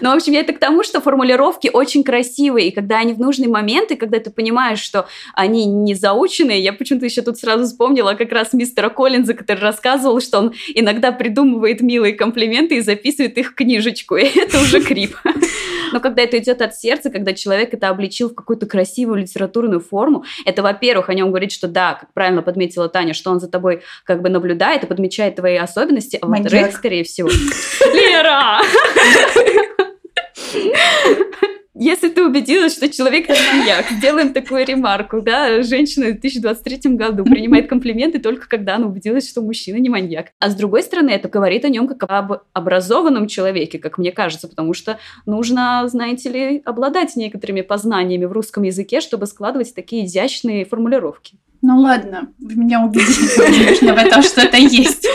Ну, 0.00 0.10
в 0.10 0.16
общем, 0.16 0.32
я 0.34 0.40
это 0.40 0.52
к 0.52 0.58
тому, 0.58 0.84
что 0.84 1.00
формулировки 1.00 1.70
очень 1.72 2.04
красивые, 2.04 2.68
и 2.68 2.70
когда 2.70 2.98
они 2.98 3.14
в 3.14 3.18
нужный 3.18 3.48
момент, 3.48 3.90
и 3.90 3.96
когда 3.96 4.18
ты 4.18 4.30
понимаешь, 4.30 4.80
что 4.80 5.08
они 5.34 5.64
не 5.64 5.94
заученные, 5.94 6.60
я 6.60 6.72
почему-то 6.72 7.06
еще 7.06 7.22
тут 7.22 7.38
сразу 7.38 7.64
вспомнила 7.64 8.14
как 8.14 8.32
раз 8.32 8.52
мистера 8.52 8.90
Коллинза, 8.90 9.34
который 9.34 9.60
рассказывал, 9.60 10.20
что 10.20 10.38
он 10.38 10.54
иногда 10.74 11.10
придумывает 11.10 11.80
милые 11.80 12.14
комплименты 12.14 12.76
и 12.76 12.80
записывает 12.80 13.38
их 13.38 13.52
в 13.52 13.54
книжечку, 13.54 14.16
и 14.16 14.24
это 14.24 14.60
уже 14.60 14.80
крип. 14.80 15.16
Но 15.92 16.00
когда 16.00 16.22
это 16.22 16.38
идет 16.38 16.62
от 16.62 16.76
сердца, 16.76 17.10
когда 17.10 17.32
человек 17.32 17.74
это 17.74 17.88
обличил 17.88 18.30
в 18.30 18.34
какую-то 18.34 18.66
красивую 18.66 19.20
литературную 19.20 19.80
форму, 19.80 20.24
это, 20.44 20.62
во-первых, 20.62 21.08
о 21.08 21.14
нем 21.14 21.28
говорит, 21.28 21.52
что 21.52 21.68
да, 21.68 21.94
как 21.94 22.12
правильно 22.12 22.42
подметила 22.42 22.88
Таня, 22.88 23.14
что 23.14 23.30
он 23.30 23.40
за 23.40 23.48
тобой 23.48 23.82
как 24.04 24.22
бы 24.22 24.28
наблюдает 24.28 24.84
и 24.84 24.86
подмечает 24.86 25.36
твои 25.36 25.56
особенности, 25.56 26.18
а 26.20 26.26
во-вторых, 26.26 26.72
скорее 26.72 27.04
всего... 27.04 27.28
Лера! 27.92 28.60
Если 31.78 32.08
ты 32.08 32.24
убедилась, 32.24 32.74
что 32.74 32.88
человек 32.88 33.28
не 33.28 33.34
маньяк, 33.34 33.90
сделаем 33.90 34.32
такую 34.32 34.64
ремарку, 34.64 35.20
да, 35.20 35.62
женщина 35.62 36.06
в 36.06 36.12
2023 36.12 36.92
году 36.92 37.24
принимает 37.24 37.68
комплименты 37.68 38.18
только 38.18 38.48
когда 38.48 38.76
она 38.76 38.86
убедилась, 38.86 39.28
что 39.28 39.42
мужчина 39.42 39.76
не 39.76 39.90
маньяк. 39.90 40.28
А 40.38 40.48
с 40.48 40.54
другой 40.54 40.82
стороны, 40.82 41.10
это 41.10 41.28
говорит 41.28 41.66
о 41.66 41.68
нем 41.68 41.86
как 41.86 42.10
об 42.10 42.40
образованном 42.54 43.26
человеке, 43.28 43.78
как 43.78 43.98
мне 43.98 44.10
кажется, 44.10 44.48
потому 44.48 44.72
что 44.72 44.98
нужно, 45.26 45.86
знаете 45.88 46.30
ли, 46.30 46.62
обладать 46.64 47.14
некоторыми 47.14 47.60
познаниями 47.60 48.24
в 48.24 48.32
русском 48.32 48.62
языке, 48.62 49.02
чтобы 49.02 49.26
складывать 49.26 49.74
такие 49.74 50.06
изящные 50.06 50.64
формулировки. 50.64 51.36
Ну 51.60 51.80
ладно, 51.80 52.32
вы 52.38 52.54
меня 52.54 52.84
убедили, 52.84 53.36
конечно, 53.36 53.94
в 53.94 53.98
этом 53.98 54.22
что-то 54.22 54.56
есть. 54.56 55.06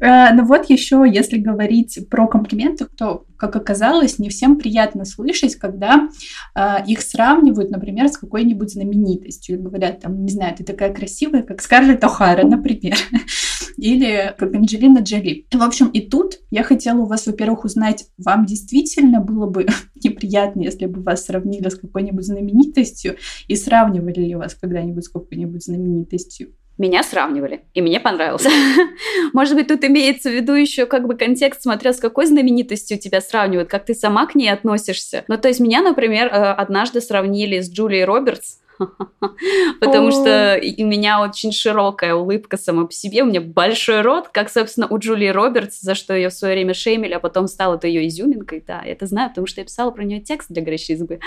Э, 0.00 0.32
ну 0.34 0.44
вот 0.44 0.68
еще, 0.68 1.04
если 1.10 1.38
говорить 1.38 1.98
про 2.10 2.26
комплименты, 2.26 2.86
то, 2.96 3.24
как 3.36 3.56
оказалось, 3.56 4.18
не 4.18 4.28
всем 4.28 4.58
приятно 4.58 5.04
слышать, 5.04 5.56
когда 5.56 6.08
э, 6.54 6.84
их 6.86 7.00
сравнивают, 7.00 7.70
например, 7.70 8.08
с 8.08 8.18
какой-нибудь 8.18 8.72
знаменитостью. 8.72 9.56
И 9.56 9.62
говорят, 9.62 10.00
там, 10.00 10.24
не 10.24 10.32
знаю, 10.32 10.54
ты 10.56 10.64
такая 10.64 10.92
красивая, 10.92 11.42
как 11.42 11.62
Скарлетт 11.62 12.04
О'Хара, 12.04 12.44
например. 12.44 12.96
Или 13.76 14.34
как 14.38 14.54
Анджелина 14.54 15.00
Джоли. 15.00 15.46
В 15.52 15.62
общем, 15.62 15.88
и 15.88 16.00
тут 16.00 16.38
я 16.50 16.62
хотела 16.62 17.00
у 17.00 17.06
вас, 17.06 17.26
во-первых, 17.26 17.64
узнать, 17.64 18.06
вам 18.16 18.46
действительно 18.46 19.20
было 19.20 19.46
бы 19.46 19.66
неприятно, 20.02 20.62
если 20.62 20.86
бы 20.86 21.02
вас 21.02 21.24
сравнили 21.24 21.68
с 21.68 21.76
какой-нибудь 21.76 22.24
знаменитостью, 22.24 23.16
и 23.48 23.56
сравнивали 23.56 24.20
ли 24.20 24.34
вас 24.34 24.54
когда-нибудь 24.54 25.04
с 25.04 25.08
какой-нибудь 25.08 25.64
знаменитостью? 25.64 26.54
Меня 26.78 27.02
сравнивали, 27.02 27.62
и 27.74 27.80
мне 27.80 28.00
понравилось. 28.00 28.46
Может 29.32 29.54
быть, 29.54 29.68
тут 29.68 29.84
имеется 29.84 30.30
в 30.30 30.34
виду 30.34 30.52
еще 30.52 30.86
как 30.86 31.06
бы 31.06 31.14
контекст, 31.14 31.62
смотря 31.62 31.92
с 31.92 31.98
какой 31.98 32.26
знаменитостью 32.26 32.98
тебя 32.98 33.20
сравнивают, 33.20 33.70
как 33.70 33.86
ты 33.86 33.94
сама 33.94 34.26
к 34.26 34.34
ней 34.34 34.48
относишься. 34.48 35.24
Ну, 35.28 35.38
то 35.38 35.48
есть 35.48 35.60
меня, 35.60 35.82
например, 35.82 36.26
э, 36.26 36.30
однажды 36.30 37.00
сравнили 37.00 37.60
с 37.60 37.70
Джулией 37.70 38.04
Робертс, 38.04 38.58
Потому 39.80 40.10
что 40.10 40.60
у 40.62 40.84
меня 40.84 41.20
очень 41.22 41.52
широкая 41.52 42.14
улыбка 42.14 42.56
сама 42.56 42.86
по 42.86 42.92
себе, 42.92 43.22
у 43.22 43.26
меня 43.26 43.40
большой 43.40 44.02
рот, 44.02 44.28
как, 44.28 44.50
собственно, 44.50 44.86
у 44.88 44.98
Джулии 44.98 45.28
Робертс, 45.28 45.80
за 45.80 45.94
что 45.94 46.14
ее 46.14 46.28
в 46.28 46.32
свое 46.32 46.54
время 46.54 46.74
шеймили, 46.74 47.12
а 47.12 47.20
потом 47.20 47.48
стал 47.48 47.74
это 47.74 47.86
ее 47.86 48.06
изюминкой. 48.08 48.62
Да, 48.66 48.82
я 48.84 48.92
это 48.92 49.06
знаю, 49.06 49.30
потому 49.30 49.46
что 49.46 49.60
я 49.60 49.64
писала 49.64 49.90
про 49.90 50.04
нее 50.04 50.20
текст 50.20 50.50
для 50.50 50.62
«Горящей 50.62 50.94
избы». 50.94 51.20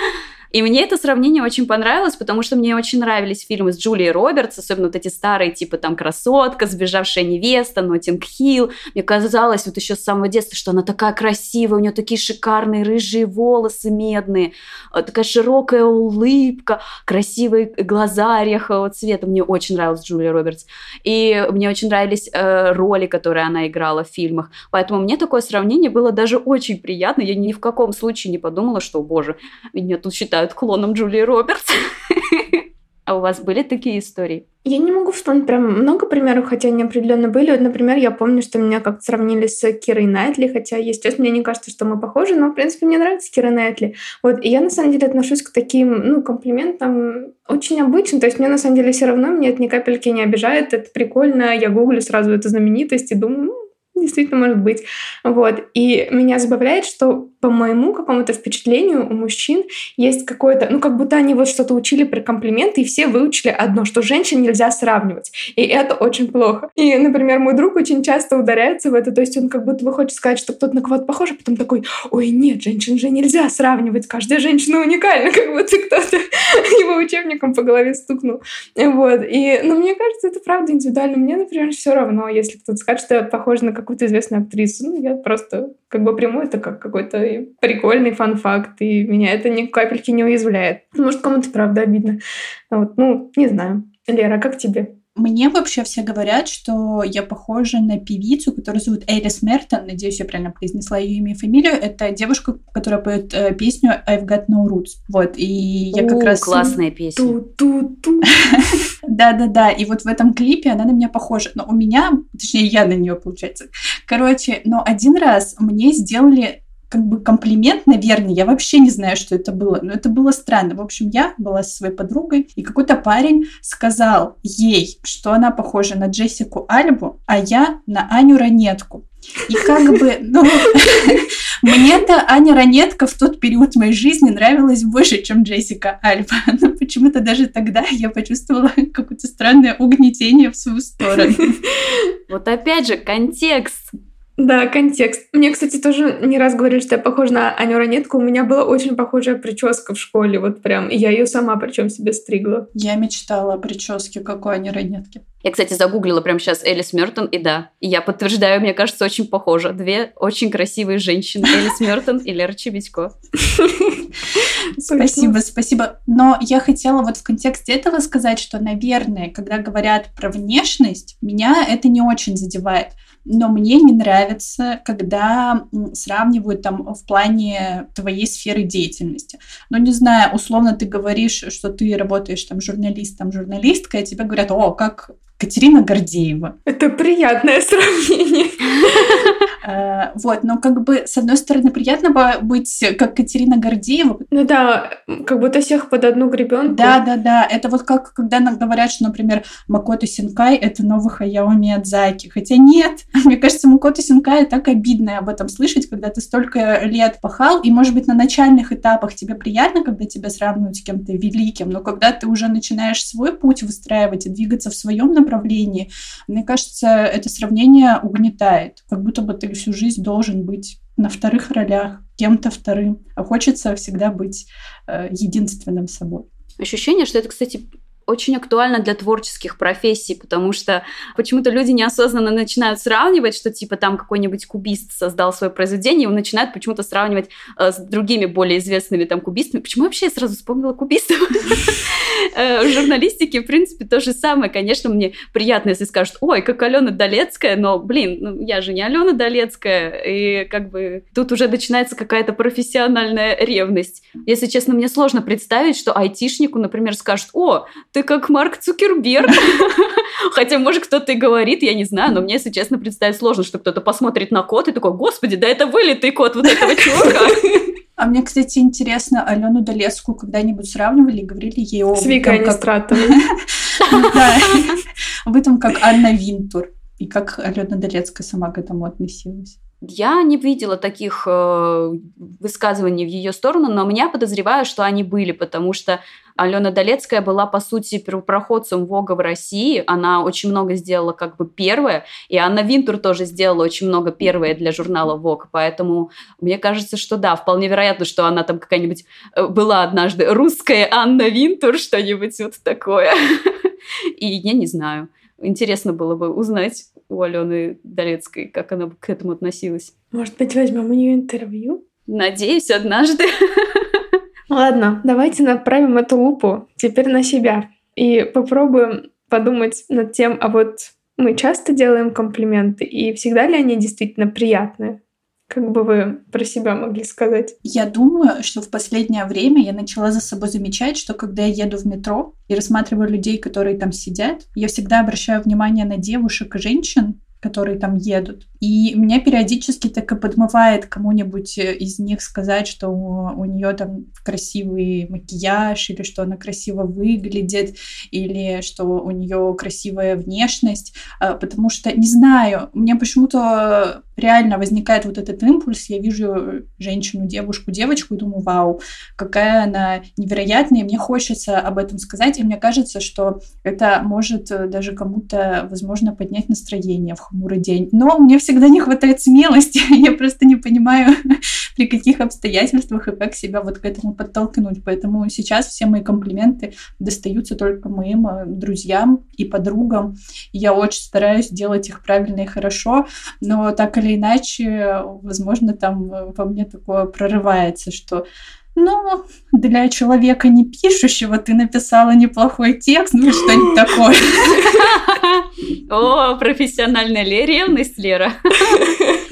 И 0.51 0.61
мне 0.63 0.83
это 0.83 0.97
сравнение 0.97 1.43
очень 1.43 1.67
понравилось, 1.67 2.15
потому 2.15 2.41
что 2.41 2.55
мне 2.55 2.75
очень 2.75 2.99
нравились 2.99 3.45
фильмы 3.45 3.71
с 3.71 3.77
Джулией 3.77 4.11
Робертс, 4.11 4.57
особенно 4.57 4.87
вот 4.87 4.95
эти 4.95 5.07
старые, 5.07 5.51
типа 5.51 5.77
там 5.77 5.95
«Красотка», 5.95 6.65
«Сбежавшая 6.65 7.23
невеста», 7.23 7.81
«Ноттинг 7.81 8.23
Хилл». 8.23 8.71
Мне 8.93 9.03
казалось 9.03 9.65
вот 9.67 9.77
еще 9.77 9.95
с 9.95 10.03
самого 10.03 10.27
детства, 10.27 10.55
что 10.55 10.71
она 10.71 10.81
такая 10.81 11.13
красивая, 11.13 11.77
у 11.77 11.81
нее 11.81 11.91
такие 11.91 12.19
шикарные 12.19 12.83
рыжие 12.83 13.25
волосы 13.27 13.91
медные, 13.91 14.53
э, 14.93 15.03
такая 15.03 15.23
широкая 15.23 15.83
улыбка, 15.83 16.81
красивая 17.05 17.38
красивые 17.39 17.71
глаза 17.77 18.39
орехового 18.39 18.89
цвета. 18.89 19.25
Мне 19.25 19.43
очень 19.43 19.75
нравилась 19.75 20.03
Джулия 20.05 20.31
Робертс. 20.31 20.65
И 21.03 21.45
мне 21.51 21.69
очень 21.69 21.87
нравились 21.87 22.29
э, 22.31 22.73
роли, 22.73 23.05
которые 23.05 23.45
она 23.45 23.67
играла 23.67 24.03
в 24.03 24.07
фильмах. 24.07 24.51
Поэтому 24.71 25.01
мне 25.01 25.15
такое 25.15 25.41
сравнение 25.41 25.89
было 25.89 26.11
даже 26.11 26.37
очень 26.37 26.79
приятно. 26.81 27.21
Я 27.21 27.35
ни 27.35 27.53
в 27.53 27.59
каком 27.59 27.93
случае 27.93 28.31
не 28.31 28.37
подумала, 28.37 28.81
что, 28.81 29.01
боже, 29.01 29.37
меня 29.73 29.97
тут 29.97 30.13
считают 30.13 30.53
клоном 30.53 30.93
Джулии 30.93 31.21
Робертс. 31.21 31.65
А 33.09 33.15
у 33.15 33.21
вас 33.21 33.39
были 33.39 33.63
такие 33.63 33.97
истории? 33.97 34.45
Я 34.65 34.77
не 34.77 34.91
могу 34.91 35.11
вспомнить 35.11 35.47
прям 35.47 35.63
много 35.63 36.05
примеров, 36.05 36.45
хотя 36.45 36.67
они 36.67 36.83
определенно 36.83 37.27
были. 37.27 37.49
Вот, 37.49 37.59
например, 37.59 37.97
я 37.97 38.11
помню, 38.11 38.43
что 38.43 38.59
меня 38.59 38.81
как-то 38.81 39.01
сравнили 39.01 39.47
с 39.47 39.73
Кирой 39.79 40.05
Найтли, 40.05 40.47
хотя, 40.47 40.77
естественно, 40.77 41.27
мне 41.27 41.39
не 41.39 41.43
кажется, 41.43 41.71
что 41.71 41.85
мы 41.85 41.99
похожи, 41.99 42.35
но, 42.35 42.49
в 42.49 42.53
принципе, 42.53 42.85
мне 42.85 42.99
нравится 42.99 43.31
Кира 43.31 43.49
Найтли. 43.49 43.95
Вот, 44.21 44.45
и 44.45 44.49
я, 44.49 44.61
на 44.61 44.69
самом 44.69 44.91
деле, 44.91 45.07
отношусь 45.07 45.41
к 45.41 45.51
таким, 45.51 45.91
ну, 45.91 46.21
комплиментам 46.21 47.33
очень 47.47 47.81
обычно. 47.81 48.19
То 48.19 48.27
есть 48.27 48.37
мне, 48.37 48.47
на 48.47 48.59
самом 48.59 48.75
деле, 48.75 48.91
все 48.91 49.07
равно, 49.07 49.29
мне 49.29 49.49
это 49.49 49.59
ни 49.59 49.67
капельки 49.67 50.09
не 50.09 50.21
обижает, 50.21 50.75
это 50.75 50.91
прикольно. 50.93 51.57
Я 51.57 51.69
гуглю 51.69 52.01
сразу 52.01 52.29
эту 52.29 52.47
знаменитость 52.49 53.11
и 53.11 53.15
думаю, 53.15 53.45
ну, 53.45 54.01
действительно 54.03 54.37
может 54.37 54.59
быть. 54.59 54.83
Вот. 55.23 55.63
И 55.73 56.07
меня 56.11 56.37
забавляет, 56.37 56.85
что 56.85 57.28
по 57.39 57.49
моему 57.49 57.93
какому-то 57.93 58.33
впечатлению 58.33 59.07
у 59.09 59.13
мужчин 59.13 59.63
есть 59.97 60.25
какое-то, 60.25 60.67
ну, 60.69 60.79
как 60.79 60.97
будто 60.97 61.15
они 61.15 61.33
вот 61.33 61.47
что-то 61.47 61.73
учили 61.73 62.03
про 62.03 62.21
комплименты, 62.21 62.81
и 62.81 62.85
все 62.85 63.07
выучили 63.07 63.49
одно, 63.49 63.85
что 63.85 64.01
женщин 64.01 64.41
нельзя 64.41 64.71
сравнивать. 64.71 65.31
И 65.55 65.61
это 65.61 65.95
очень 65.95 66.31
плохо. 66.31 66.69
И, 66.75 66.95
например, 66.97 67.39
мой 67.39 67.55
друг 67.55 67.75
очень 67.75 68.03
часто 68.03 68.37
ударяется 68.37 68.91
в 68.91 68.93
это, 68.93 69.11
то 69.11 69.21
есть 69.21 69.37
он 69.37 69.49
как 69.49 69.65
будто 69.65 69.85
бы 69.85 69.93
хочет 69.93 70.13
сказать, 70.13 70.39
что 70.39 70.53
кто-то 70.53 70.75
на 70.75 70.81
кого-то 70.81 71.05
похож, 71.05 71.31
а 71.31 71.35
потом 71.35 71.55
такой, 71.55 71.83
ой, 72.11 72.29
нет, 72.29 72.61
женщин 72.61 72.97
же 72.97 73.09
нельзя 73.09 73.49
сравнивать, 73.49 74.07
каждая 74.07 74.39
женщина 74.39 74.81
уникальна, 74.81 75.31
как 75.33 75.51
будто 75.51 75.77
кто-то 75.77 76.17
его 76.79 76.95
учебником 76.95 77.53
по 77.53 77.63
голове 77.63 77.93
стукнул. 77.93 78.41
Вот. 78.75 79.21
И, 79.23 79.59
ну, 79.63 79.79
мне 79.79 79.95
кажется, 79.95 80.27
это 80.27 80.39
правда 80.39 80.73
индивидуально. 80.73 81.17
Мне, 81.17 81.37
например, 81.37 81.71
все 81.71 81.93
равно, 81.93 82.27
если 82.27 82.57
кто-то 82.57 82.77
скажет, 82.77 83.05
что 83.05 83.15
я 83.15 83.23
похожа 83.23 83.65
на 83.65 83.73
какую-то 83.73 84.05
известную 84.05 84.43
актрису, 84.43 84.85
ну, 84.85 85.01
я 85.01 85.15
просто 85.15 85.73
как 85.87 86.03
бы 86.03 86.15
приму 86.15 86.41
это 86.41 86.59
как 86.59 86.79
какой-то 86.79 87.17
прикольный 87.59 88.11
фан-факт, 88.11 88.81
и 88.81 89.03
меня 89.03 89.33
это 89.33 89.49
ни 89.49 89.65
капельки 89.65 90.11
не 90.11 90.23
уязвляет. 90.23 90.83
Может, 90.95 91.21
кому-то 91.21 91.49
правда 91.49 91.81
обидно. 91.81 92.19
Вот, 92.69 92.97
ну, 92.97 93.31
не 93.35 93.47
знаю. 93.47 93.83
Лера, 94.07 94.39
как 94.39 94.57
тебе? 94.57 94.99
Мне 95.19 95.49
вообще 95.49 95.83
все 95.83 96.01
говорят, 96.01 96.47
что 96.47 97.03
я 97.03 97.23
похожа 97.23 97.79
на 97.79 97.99
певицу, 97.99 98.53
которую 98.53 98.81
зовут 98.81 99.03
Элис 99.07 99.41
Мертон. 99.41 99.85
Надеюсь, 99.85 100.19
я 100.19 100.25
правильно 100.25 100.51
произнесла 100.51 100.97
ее 100.97 101.17
имя 101.17 101.33
и 101.33 101.37
фамилию. 101.37 101.73
Это 101.73 102.11
девушка, 102.11 102.57
которая 102.73 103.01
поет 103.01 103.33
э, 103.33 103.53
песню 103.53 104.01
I've 104.07 104.25
Got 104.25 104.45
No 104.49 104.65
Roots. 104.65 105.01
Вот, 105.09 105.33
и 105.35 105.91
я 105.93 106.07
как 106.07 106.19
У, 106.19 106.21
раз... 106.21 106.39
Классная 106.39 106.91
песня. 106.91 107.21
Ту-ту-ту. 107.21 108.21
Да-да-да, 109.07 109.71
и 109.71 109.83
вот 109.83 110.03
в 110.03 110.07
этом 110.07 110.33
клипе 110.33 110.71
она 110.71 110.85
на 110.85 110.91
меня 110.91 111.09
похожа. 111.09 111.51
Но 111.53 111.65
у 111.67 111.73
меня, 111.73 112.13
точнее, 112.31 112.67
я 112.67 112.85
на 112.85 112.93
нее, 112.93 113.15
получается. 113.15 113.65
Короче, 114.05 114.61
но 114.63 114.81
один 114.85 115.17
раз 115.17 115.55
мне 115.59 115.91
сделали 115.91 116.63
как 116.89 117.05
бы 117.05 117.21
комплимент, 117.21 117.85
наверное, 117.85 118.33
я 118.33 118.45
вообще 118.45 118.79
не 118.79 118.89
знаю, 118.89 119.15
что 119.15 119.35
это 119.35 119.51
было, 119.51 119.79
но 119.81 119.93
это 119.93 120.09
было 120.09 120.31
странно. 120.31 120.75
В 120.75 120.81
общем, 120.81 121.09
я 121.09 121.35
была 121.37 121.63
со 121.63 121.77
своей 121.77 121.95
подругой, 121.95 122.49
и 122.55 122.63
какой-то 122.63 122.95
парень 122.95 123.45
сказал 123.61 124.37
ей, 124.41 124.99
что 125.03 125.31
она 125.31 125.51
похожа 125.51 125.95
на 125.95 126.07
Джессику 126.07 126.65
Альбу, 126.67 127.21
а 127.27 127.37
я 127.37 127.79
на 127.85 128.07
Аню 128.11 128.37
Ранетку. 128.37 129.05
И 129.49 129.53
как 129.53 129.99
бы, 129.99 130.17
ну, 130.21 130.43
мне-то 131.61 132.23
Аня 132.27 132.55
Ранетка 132.55 133.05
в 133.05 133.13
тот 133.13 133.39
период 133.39 133.75
моей 133.75 133.93
жизни 133.93 134.29
нравилась 134.29 134.83
больше, 134.83 135.21
чем 135.21 135.43
Джессика 135.43 135.99
Альба. 136.01 136.35
Но 136.61 136.71
почему-то 136.71 137.19
даже 137.19 137.47
тогда 137.47 137.85
я 137.91 138.09
почувствовала 138.09 138.71
какое-то 138.93 139.27
странное 139.27 139.75
угнетение 139.77 140.49
в 140.49 140.55
свою 140.55 140.79
сторону. 140.79 141.35
Вот 142.29 142.47
опять 142.47 142.87
же, 142.87 142.97
контекст. 142.97 143.91
Да, 144.39 144.67
контекст. 144.67 145.27
Мне, 145.33 145.51
кстати, 145.51 145.77
тоже 145.81 146.17
не 146.21 146.37
раз 146.37 146.55
говорили, 146.55 146.79
что 146.79 146.95
я 146.95 147.01
похожа 147.01 147.33
на 147.33 147.53
Аню 147.55 147.77
Ранетку. 147.77 148.17
У 148.17 148.21
меня 148.21 148.45
была 148.45 148.63
очень 148.63 148.95
похожая 148.95 149.35
прическа 149.35 149.93
в 149.93 149.99
школе, 149.99 150.39
вот 150.39 150.61
прям. 150.61 150.87
И 150.87 150.95
я 150.95 151.09
ее 151.09 151.25
сама 151.25 151.57
причем 151.57 151.89
себе 151.89 152.13
стригла. 152.13 152.69
Я 152.73 152.95
мечтала 152.95 153.55
о 153.55 153.57
прическе, 153.57 154.21
как 154.21 154.45
у 154.45 154.49
Ани 154.49 154.71
Ранетки. 154.71 155.23
Я, 155.43 155.51
кстати, 155.51 155.73
загуглила 155.73 156.21
прямо 156.21 156.39
сейчас 156.39 156.63
Элис 156.63 156.93
Мертон, 156.93 157.25
и 157.25 157.37
да, 157.37 157.71
я 157.81 158.01
подтверждаю, 158.01 158.61
мне 158.61 158.73
кажется, 158.73 159.03
очень 159.03 159.27
похоже. 159.27 159.73
Две 159.73 160.13
очень 160.15 160.51
красивые 160.51 160.99
женщины, 160.99 161.45
Элис 161.45 161.79
Мертон 161.81 162.19
и 162.19 162.31
Лера 162.31 162.53
Чебедько. 162.53 163.13
Спасибо, 164.77 165.39
спасибо. 165.39 165.99
Но 166.07 166.37
я 166.41 166.59
хотела 166.59 167.01
вот 167.01 167.17
в 167.17 167.23
контексте 167.23 167.73
этого 167.73 167.99
сказать, 167.99 168.39
что, 168.39 168.59
наверное, 168.59 169.29
когда 169.29 169.57
говорят 169.57 170.09
про 170.15 170.29
внешность, 170.29 171.17
меня 171.21 171.65
это 171.67 171.87
не 171.87 172.01
очень 172.01 172.37
задевает 172.37 172.93
но 173.25 173.49
мне 173.49 173.75
не 173.75 173.93
нравится, 173.93 174.81
когда 174.83 175.67
сравнивают 175.93 176.61
там 176.61 176.93
в 176.93 177.05
плане 177.05 177.87
твоей 177.93 178.25
сферы 178.25 178.63
деятельности. 178.63 179.39
Ну, 179.69 179.77
не 179.77 179.91
знаю, 179.91 180.33
условно 180.33 180.73
ты 180.73 180.85
говоришь, 180.85 181.45
что 181.49 181.69
ты 181.69 181.95
работаешь 181.95 182.43
там 182.45 182.61
журналистом, 182.61 183.31
журналисткой, 183.31 184.01
а 184.01 184.05
тебе 184.05 184.23
говорят, 184.23 184.51
о, 184.51 184.71
как 184.71 185.11
Катерина 185.39 185.81
Гордеева. 185.81 186.57
Это 186.65 186.89
приятное 186.89 187.61
сравнение. 187.61 188.47
Э, 189.65 190.11
вот, 190.15 190.43
но 190.43 190.57
как 190.57 190.83
бы, 190.83 191.03
с 191.05 191.17
одной 191.17 191.37
стороны, 191.37 191.71
приятно 191.71 192.09
быть 192.41 192.83
как 192.97 193.15
Катерина 193.15 193.57
Гордеева. 193.57 194.19
Ну 194.31 194.45
да, 194.45 194.89
как 195.25 195.39
будто 195.39 195.61
всех 195.61 195.89
под 195.89 196.03
одну 196.05 196.29
гребенку. 196.29 196.75
Да, 196.75 196.99
да, 196.99 197.17
да. 197.17 197.47
Это 197.49 197.69
вот 197.69 197.83
как, 197.83 198.13
когда 198.13 198.39
нам 198.39 198.57
говорят, 198.57 198.91
что, 198.91 199.05
например, 199.05 199.43
Макото 199.67 200.07
Синкай— 200.07 200.55
это 200.57 200.85
новый 200.85 201.11
Хаяо 201.11 201.53
Миядзаки. 201.53 202.27
Хотя 202.27 202.57
нет, 202.57 203.05
мне 203.25 203.37
кажется, 203.37 203.67
Макото 203.67 204.01
Синкай 204.01 204.45
так 204.45 204.67
обидно 204.67 205.19
об 205.19 205.29
этом 205.29 205.47
слышать, 205.47 205.87
когда 205.89 206.09
ты 206.09 206.19
столько 206.19 206.81
лет 206.83 207.19
пахал, 207.21 207.61
и, 207.61 207.71
может 207.71 207.93
быть, 207.93 208.07
на 208.07 208.13
начальных 208.13 208.73
этапах 208.73 209.13
тебе 209.13 209.35
приятно, 209.35 209.83
когда 209.83 210.05
тебя 210.05 210.29
сравнивают 210.29 210.75
с 210.75 210.83
кем-то 210.83 211.13
великим, 211.13 211.69
но 211.69 211.81
когда 211.81 212.11
ты 212.11 212.27
уже 212.27 212.47
начинаешь 212.47 213.05
свой 213.05 213.33
путь 213.33 213.63
выстраивать 213.63 214.25
и 214.25 214.29
двигаться 214.29 214.69
в 214.69 214.75
своем 214.75 215.13
направлении, 215.13 215.28
мне 216.27 216.43
кажется, 216.43 216.87
это 216.87 217.29
сравнение 217.29 217.99
угнетает. 218.01 218.83
Как 218.89 219.03
будто 219.03 219.21
бы 219.21 219.33
ты 219.33 219.53
всю 219.53 219.73
жизнь 219.73 220.03
должен 220.03 220.45
быть 220.45 220.79
на 220.97 221.09
вторых 221.09 221.51
ролях, 221.51 222.01
кем-то 222.17 222.51
вторым, 222.51 223.05
а 223.15 223.23
хочется 223.23 223.75
всегда 223.75 224.11
быть 224.11 224.47
э, 224.87 225.07
единственным 225.11 225.87
собой. 225.87 226.23
Ощущение, 226.57 227.05
что 227.05 227.19
это, 227.19 227.29
кстати, 227.29 227.69
очень 228.09 228.35
актуально 228.35 228.79
для 228.79 228.95
творческих 228.95 229.57
профессий, 229.57 230.15
потому 230.15 230.51
что 230.51 230.83
почему-то 231.15 231.49
люди 231.49 231.71
неосознанно 231.71 232.31
начинают 232.31 232.79
сравнивать, 232.79 233.35
что 233.35 233.51
типа 233.51 233.75
там 233.77 233.97
какой-нибудь 233.97 234.45
кубист 234.45 234.97
создал 234.97 235.31
свое 235.31 235.51
произведение, 235.51 236.05
и 236.05 236.07
он 236.07 236.15
начинает 236.15 236.53
почему-то 236.53 236.83
сравнивать 236.83 237.29
э, 237.57 237.71
с 237.71 237.77
другими 237.77 238.25
более 238.25 238.59
известными 238.59 239.05
там 239.05 239.21
кубистами. 239.21 239.61
Почему 239.61 239.85
вообще 239.85 240.07
я 240.07 240.11
сразу 240.11 240.35
вспомнила 240.35 240.73
кубистов? 240.73 241.17
Э, 242.35 242.63
в 242.63 242.71
журналистике, 242.71 243.41
в 243.41 243.45
принципе, 243.45 243.85
то 243.85 243.99
же 243.99 244.11
самое. 244.11 244.51
Конечно, 244.51 244.89
мне 244.89 245.13
приятно, 245.33 245.69
если 245.69 245.85
скажут, 245.85 246.17
ой, 246.21 246.41
как 246.41 246.61
Алена 246.61 246.91
Долецкая, 246.91 247.55
но, 247.55 247.79
блин, 247.79 248.17
ну, 248.19 248.45
я 248.45 248.61
же 248.61 248.73
не 248.73 248.81
Алена 248.81 249.13
Долецкая, 249.13 250.01
и 250.05 250.45
как 250.45 250.69
бы 250.69 251.03
тут 251.15 251.31
уже 251.31 251.47
начинается 251.47 251.95
какая-то 251.95 252.33
профессиональная 252.33 253.37
ревность. 253.39 254.03
Если 254.25 254.47
честно, 254.47 254.73
мне 254.73 254.89
сложно 254.89 255.21
представить, 255.21 255.77
что 255.77 255.93
айтишнику, 255.93 256.59
например, 256.59 256.95
скажут, 256.95 257.29
о, 257.33 257.65
ты 257.91 257.98
ты 257.99 258.03
как 258.03 258.29
Марк 258.29 258.57
Цукерберг. 258.57 259.29
Хотя, 260.31 260.57
может, 260.57 260.85
кто-то 260.85 261.11
и 261.11 261.15
говорит, 261.15 261.63
я 261.63 261.73
не 261.73 261.83
знаю, 261.83 262.13
но 262.13 262.21
мне, 262.21 262.35
если 262.35 262.49
честно, 262.49 262.77
представить 262.77 263.17
сложно, 263.17 263.43
что 263.43 263.59
кто-то 263.59 263.81
посмотрит 263.81 264.31
на 264.31 264.41
код 264.41 264.69
и 264.69 264.71
такой, 264.71 264.93
господи, 264.93 265.35
да 265.35 265.47
это 265.47 265.67
вылитый 265.67 266.11
код 266.11 266.35
вот 266.35 266.45
этого 266.45 266.75
чувака. 266.75 267.19
А 267.97 268.05
мне, 268.05 268.21
кстати, 268.21 268.59
интересно, 268.59 269.25
Алену 269.25 269.61
Долеску 269.61 270.15
когда-нибудь 270.15 270.69
сравнивали 270.69 271.19
и 271.19 271.25
говорили 271.25 271.59
ей 271.59 271.83
о... 271.83 271.95
С 271.95 272.05
Викой 272.05 272.39
Анистратовой. 272.39 273.03
Да. 273.91 274.35
Об 275.25 275.35
этом 275.35 275.57
как 275.57 275.81
Анна 275.81 276.13
Винтур. 276.13 276.69
И 276.97 277.07
как 277.07 277.39
Алена 277.39 277.77
Долецкая 277.77 278.25
сама 278.25 278.51
к 278.51 278.57
этому 278.57 278.85
относилась. 278.85 279.57
Я 279.81 280.21
не 280.23 280.35
видела 280.35 280.75
таких 280.75 281.23
э, 281.25 281.91
высказываний 282.17 283.05
в 283.05 283.07
ее 283.07 283.31
сторону, 283.31 283.71
но 283.71 283.85
меня 283.85 284.09
подозреваю, 284.09 284.65
что 284.65 284.83
они 284.83 285.03
были, 285.03 285.31
потому 285.31 285.71
что 285.71 286.01
Алена 286.35 286.69
Долецкая 286.71 287.21
была, 287.21 287.45
по 287.45 287.61
сути, 287.61 287.97
первопроходцем 287.97 288.85
Вога 288.85 289.13
в 289.13 289.19
России. 289.19 289.81
Она 289.87 290.21
очень 290.21 290.49
много 290.49 290.75
сделала 290.75 291.13
как 291.13 291.37
бы 291.37 291.47
первое, 291.47 292.05
и 292.27 292.35
Анна 292.35 292.59
Винтур 292.59 292.97
тоже 292.97 293.23
сделала 293.23 293.63
очень 293.63 293.87
много 293.87 294.11
первое 294.11 294.53
для 294.53 294.73
журнала 294.73 295.15
Вог. 295.15 295.47
Поэтому 295.51 296.11
мне 296.41 296.57
кажется, 296.57 296.97
что 296.97 297.15
да, 297.15 297.37
вполне 297.37 297.69
вероятно, 297.69 298.03
что 298.03 298.25
она 298.25 298.43
там 298.43 298.59
какая-нибудь 298.59 299.05
э, 299.33 299.47
была 299.47 299.83
однажды 299.83 300.25
русская 300.25 300.89
Анна 300.91 301.29
Винтур, 301.29 301.77
что-нибудь 301.77 302.37
вот 302.39 302.55
такое. 302.63 303.13
И 304.17 304.25
я 304.25 304.51
не 304.51 304.67
знаю. 304.67 305.07
Интересно 305.41 305.93
было 305.93 306.15
бы 306.15 306.29
узнать 306.29 306.85
у 307.07 307.21
Алены 307.21 307.79
Долецкой, 307.83 308.47
как 308.47 308.71
она 308.71 308.89
к 308.99 309.09
этому 309.09 309.31
относилась. 309.31 309.93
Может 310.11 310.37
быть, 310.37 310.55
возьмем 310.55 310.89
у 310.89 310.93
нее 310.93 311.13
интервью? 311.13 311.85
Надеюсь, 312.07 312.71
однажды. 312.71 313.23
Ладно, 314.49 315.01
давайте 315.03 315.43
направим 315.43 315.97
эту 315.97 316.17
лупу 316.17 316.67
теперь 316.75 317.07
на 317.07 317.23
себя 317.23 317.69
и 317.95 318.23
попробуем 318.23 319.11
подумать 319.29 319.85
над 319.89 320.13
тем, 320.13 320.37
а 320.41 320.49
вот 320.49 320.79
мы 321.17 321.35
часто 321.35 321.73
делаем 321.73 322.11
комплименты, 322.11 322.85
и 322.85 323.13
всегда 323.13 323.45
ли 323.45 323.55
они 323.55 323.75
действительно 323.75 324.27
приятные? 324.27 325.01
Как 325.49 325.71
бы 325.71 325.83
вы 325.83 326.19
про 326.31 326.45
себя 326.45 326.75
могли 326.75 327.03
сказать? 327.03 327.55
Я 327.63 327.87
думаю, 327.87 328.43
что 328.43 328.61
в 328.61 328.69
последнее 328.69 329.25
время 329.25 329.63
я 329.63 329.73
начала 329.73 330.11
за 330.11 330.21
собой 330.21 330.47
замечать, 330.49 330.95
что 330.95 331.15
когда 331.15 331.43
я 331.43 331.65
еду 331.65 331.77
в 331.77 331.85
метро 331.85 332.35
и 332.47 332.53
рассматриваю 332.53 333.09
людей, 333.09 333.39
которые 333.39 333.75
там 333.75 333.91
сидят, 333.91 334.43
я 334.53 334.67
всегда 334.67 334.99
обращаю 334.99 335.41
внимание 335.41 335.85
на 335.85 335.97
девушек 335.97 336.55
и 336.55 336.59
женщин, 336.59 337.21
которые 337.39 337.79
там 337.79 337.95
едут. 337.95 338.47
И 338.59 338.93
меня 338.95 339.21
периодически 339.21 339.87
так 339.87 340.11
и 340.11 340.15
подмывает 340.15 340.85
кому-нибудь 340.85 341.57
э, 341.57 341.73
из 341.75 341.99
них 341.99 342.21
сказать, 342.21 342.67
что 342.67 342.89
у, 342.89 343.39
у 343.39 343.45
нее 343.45 343.71
там 343.73 344.07
красивый 344.23 345.07
макияж, 345.09 345.89
или 345.89 346.03
что 346.03 346.23
она 346.23 346.35
красиво 346.35 346.83
выглядит, 346.83 347.77
или 348.11 348.61
что 348.61 348.83
у 348.83 349.11
нее 349.11 349.55
красивая 349.57 350.17
внешность, 350.17 350.93
а, 351.19 351.35
потому 351.35 351.69
что, 351.69 351.91
не 351.97 352.07
знаю, 352.07 352.69
мне 352.73 352.95
почему-то 352.95 354.03
реально 354.17 354.57
возникает 354.57 355.05
вот 355.05 355.17
этот 355.17 355.41
импульс, 355.43 355.89
я 355.89 355.99
вижу 355.99 356.63
женщину, 356.77 357.25
девушку, 357.25 357.71
девочку 357.71 358.15
и 358.15 358.17
думаю, 358.17 358.41
вау, 358.41 358.81
какая 359.15 359.63
она 359.63 360.01
невероятная, 360.17 360.81
и 360.81 360.83
мне 360.83 360.97
хочется 360.97 361.59
об 361.59 361.77
этом 361.77 361.97
сказать, 361.97 362.37
и 362.37 362.43
мне 362.43 362.57
кажется, 362.57 362.99
что 362.99 363.39
это 363.63 364.01
может 364.03 364.51
э, 364.51 364.67
даже 364.67 364.93
кому-то, 364.93 365.67
возможно, 365.69 366.13
поднять 366.13 366.49
настроение 366.49 367.15
в 367.15 367.19
хмурый 367.29 367.59
день. 367.59 367.89
Но 367.91 368.17
мне 368.17 368.37
все 368.37 368.49
всегда 368.49 368.67
не 368.67 368.79
хватает 368.79 369.21
смелости. 369.21 369.79
Я 369.89 370.11
просто 370.13 370.45
не 370.45 370.55
понимаю, 370.55 371.15
при 371.75 371.85
каких 371.85 372.19
обстоятельствах 372.19 373.07
и 373.07 373.15
как 373.15 373.35
себя 373.35 373.61
вот 373.61 373.77
к 373.77 373.85
этому 373.85 374.13
подтолкнуть. 374.13 374.83
Поэтому 374.83 375.29
сейчас 375.29 375.67
все 375.67 375.85
мои 375.85 376.01
комплименты 376.01 376.73
достаются 376.97 377.55
только 377.55 377.89
моим 377.89 378.27
э, 378.27 378.45
друзьям 378.47 379.25
и 379.37 379.45
подругам. 379.45 380.15
Я 380.51 380.73
очень 380.73 381.01
стараюсь 381.01 381.49
делать 381.49 381.87
их 381.89 382.03
правильно 382.03 382.41
и 382.41 382.47
хорошо, 382.47 383.07
но 383.39 383.71
так 383.71 383.97
или 383.97 384.15
иначе, 384.15 385.03
возможно, 385.21 385.73
там 385.73 386.11
э, 386.11 386.33
во 386.35 386.45
мне 386.45 386.65
такое 386.65 387.05
прорывается, 387.05 387.91
что 387.91 388.25
ну, 388.79 389.25
для 389.51 389.89
человека 389.89 390.47
не 390.47 390.65
пишущего 390.65 391.37
ты 391.37 391.53
написала 391.53 392.11
неплохой 392.11 392.73
текст, 392.73 393.13
ну 393.13 393.31
что-нибудь 393.31 393.75
такое. 393.75 394.15
О, 395.89 396.35
профессиональная 396.37 397.23
ревность, 397.23 397.97
Лера? 397.97 398.33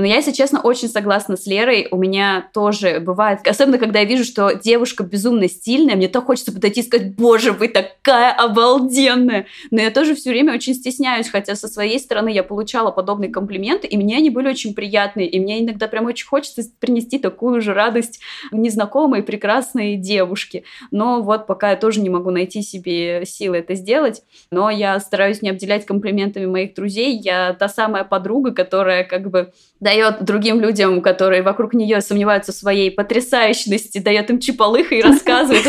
Но 0.00 0.06
я, 0.06 0.16
если 0.16 0.32
честно, 0.32 0.60
очень 0.60 0.88
согласна 0.88 1.36
с 1.36 1.46
Лерой. 1.46 1.88
У 1.90 1.96
меня 1.96 2.48
тоже 2.54 3.00
бывает, 3.00 3.40
особенно 3.46 3.76
когда 3.76 4.00
я 4.00 4.06
вижу, 4.06 4.24
что 4.24 4.52
девушка 4.52 5.04
безумно 5.04 5.46
стильная, 5.48 5.94
мне 5.94 6.08
так 6.08 6.24
хочется 6.24 6.52
подойти 6.52 6.80
и 6.80 6.84
сказать, 6.84 7.14
боже, 7.16 7.52
вы 7.52 7.68
такая 7.68 8.32
обалденная. 8.32 9.46
Но 9.70 9.80
я 9.80 9.90
тоже 9.90 10.14
все 10.14 10.30
время 10.30 10.54
очень 10.54 10.74
стесняюсь, 10.74 11.28
хотя 11.28 11.54
со 11.54 11.68
своей 11.68 11.98
стороны 11.98 12.30
я 12.30 12.42
получала 12.42 12.90
подобные 12.90 13.30
комплименты, 13.30 13.86
и 13.86 13.96
мне 13.98 14.16
они 14.16 14.30
были 14.30 14.48
очень 14.48 14.74
приятные, 14.74 15.28
и 15.28 15.38
мне 15.38 15.62
иногда 15.62 15.86
прям 15.86 16.06
очень 16.06 16.26
хочется 16.26 16.62
принести 16.78 17.18
такую 17.18 17.60
же 17.60 17.74
радость 17.74 18.20
незнакомой 18.52 19.22
прекрасной 19.22 19.96
девушке. 19.96 20.64
Но 20.90 21.20
вот 21.22 21.46
пока 21.46 21.70
я 21.70 21.76
тоже 21.76 22.00
не 22.00 22.08
могу 22.08 22.30
найти 22.30 22.62
себе 22.62 23.24
силы 23.26 23.58
это 23.58 23.74
сделать, 23.74 24.22
но 24.50 24.70
я 24.70 24.98
стараюсь 24.98 25.42
не 25.42 25.50
обделять 25.50 25.84
комплиментами 25.84 26.46
моих 26.46 26.74
друзей. 26.74 27.18
Я 27.18 27.52
та 27.52 27.68
самая 27.68 28.04
подруга, 28.04 28.52
которая 28.52 29.04
как 29.04 29.30
бы 29.30 29.52
дает 29.90 30.22
другим 30.22 30.60
людям, 30.60 31.02
которые 31.02 31.42
вокруг 31.42 31.74
нее 31.74 32.00
сомневаются 32.00 32.52
в 32.52 32.54
своей 32.54 32.92
потрясающности, 32.92 33.98
дает 33.98 34.30
им 34.30 34.38
чиполых 34.38 34.92
и 34.92 35.02
рассказывает, 35.02 35.64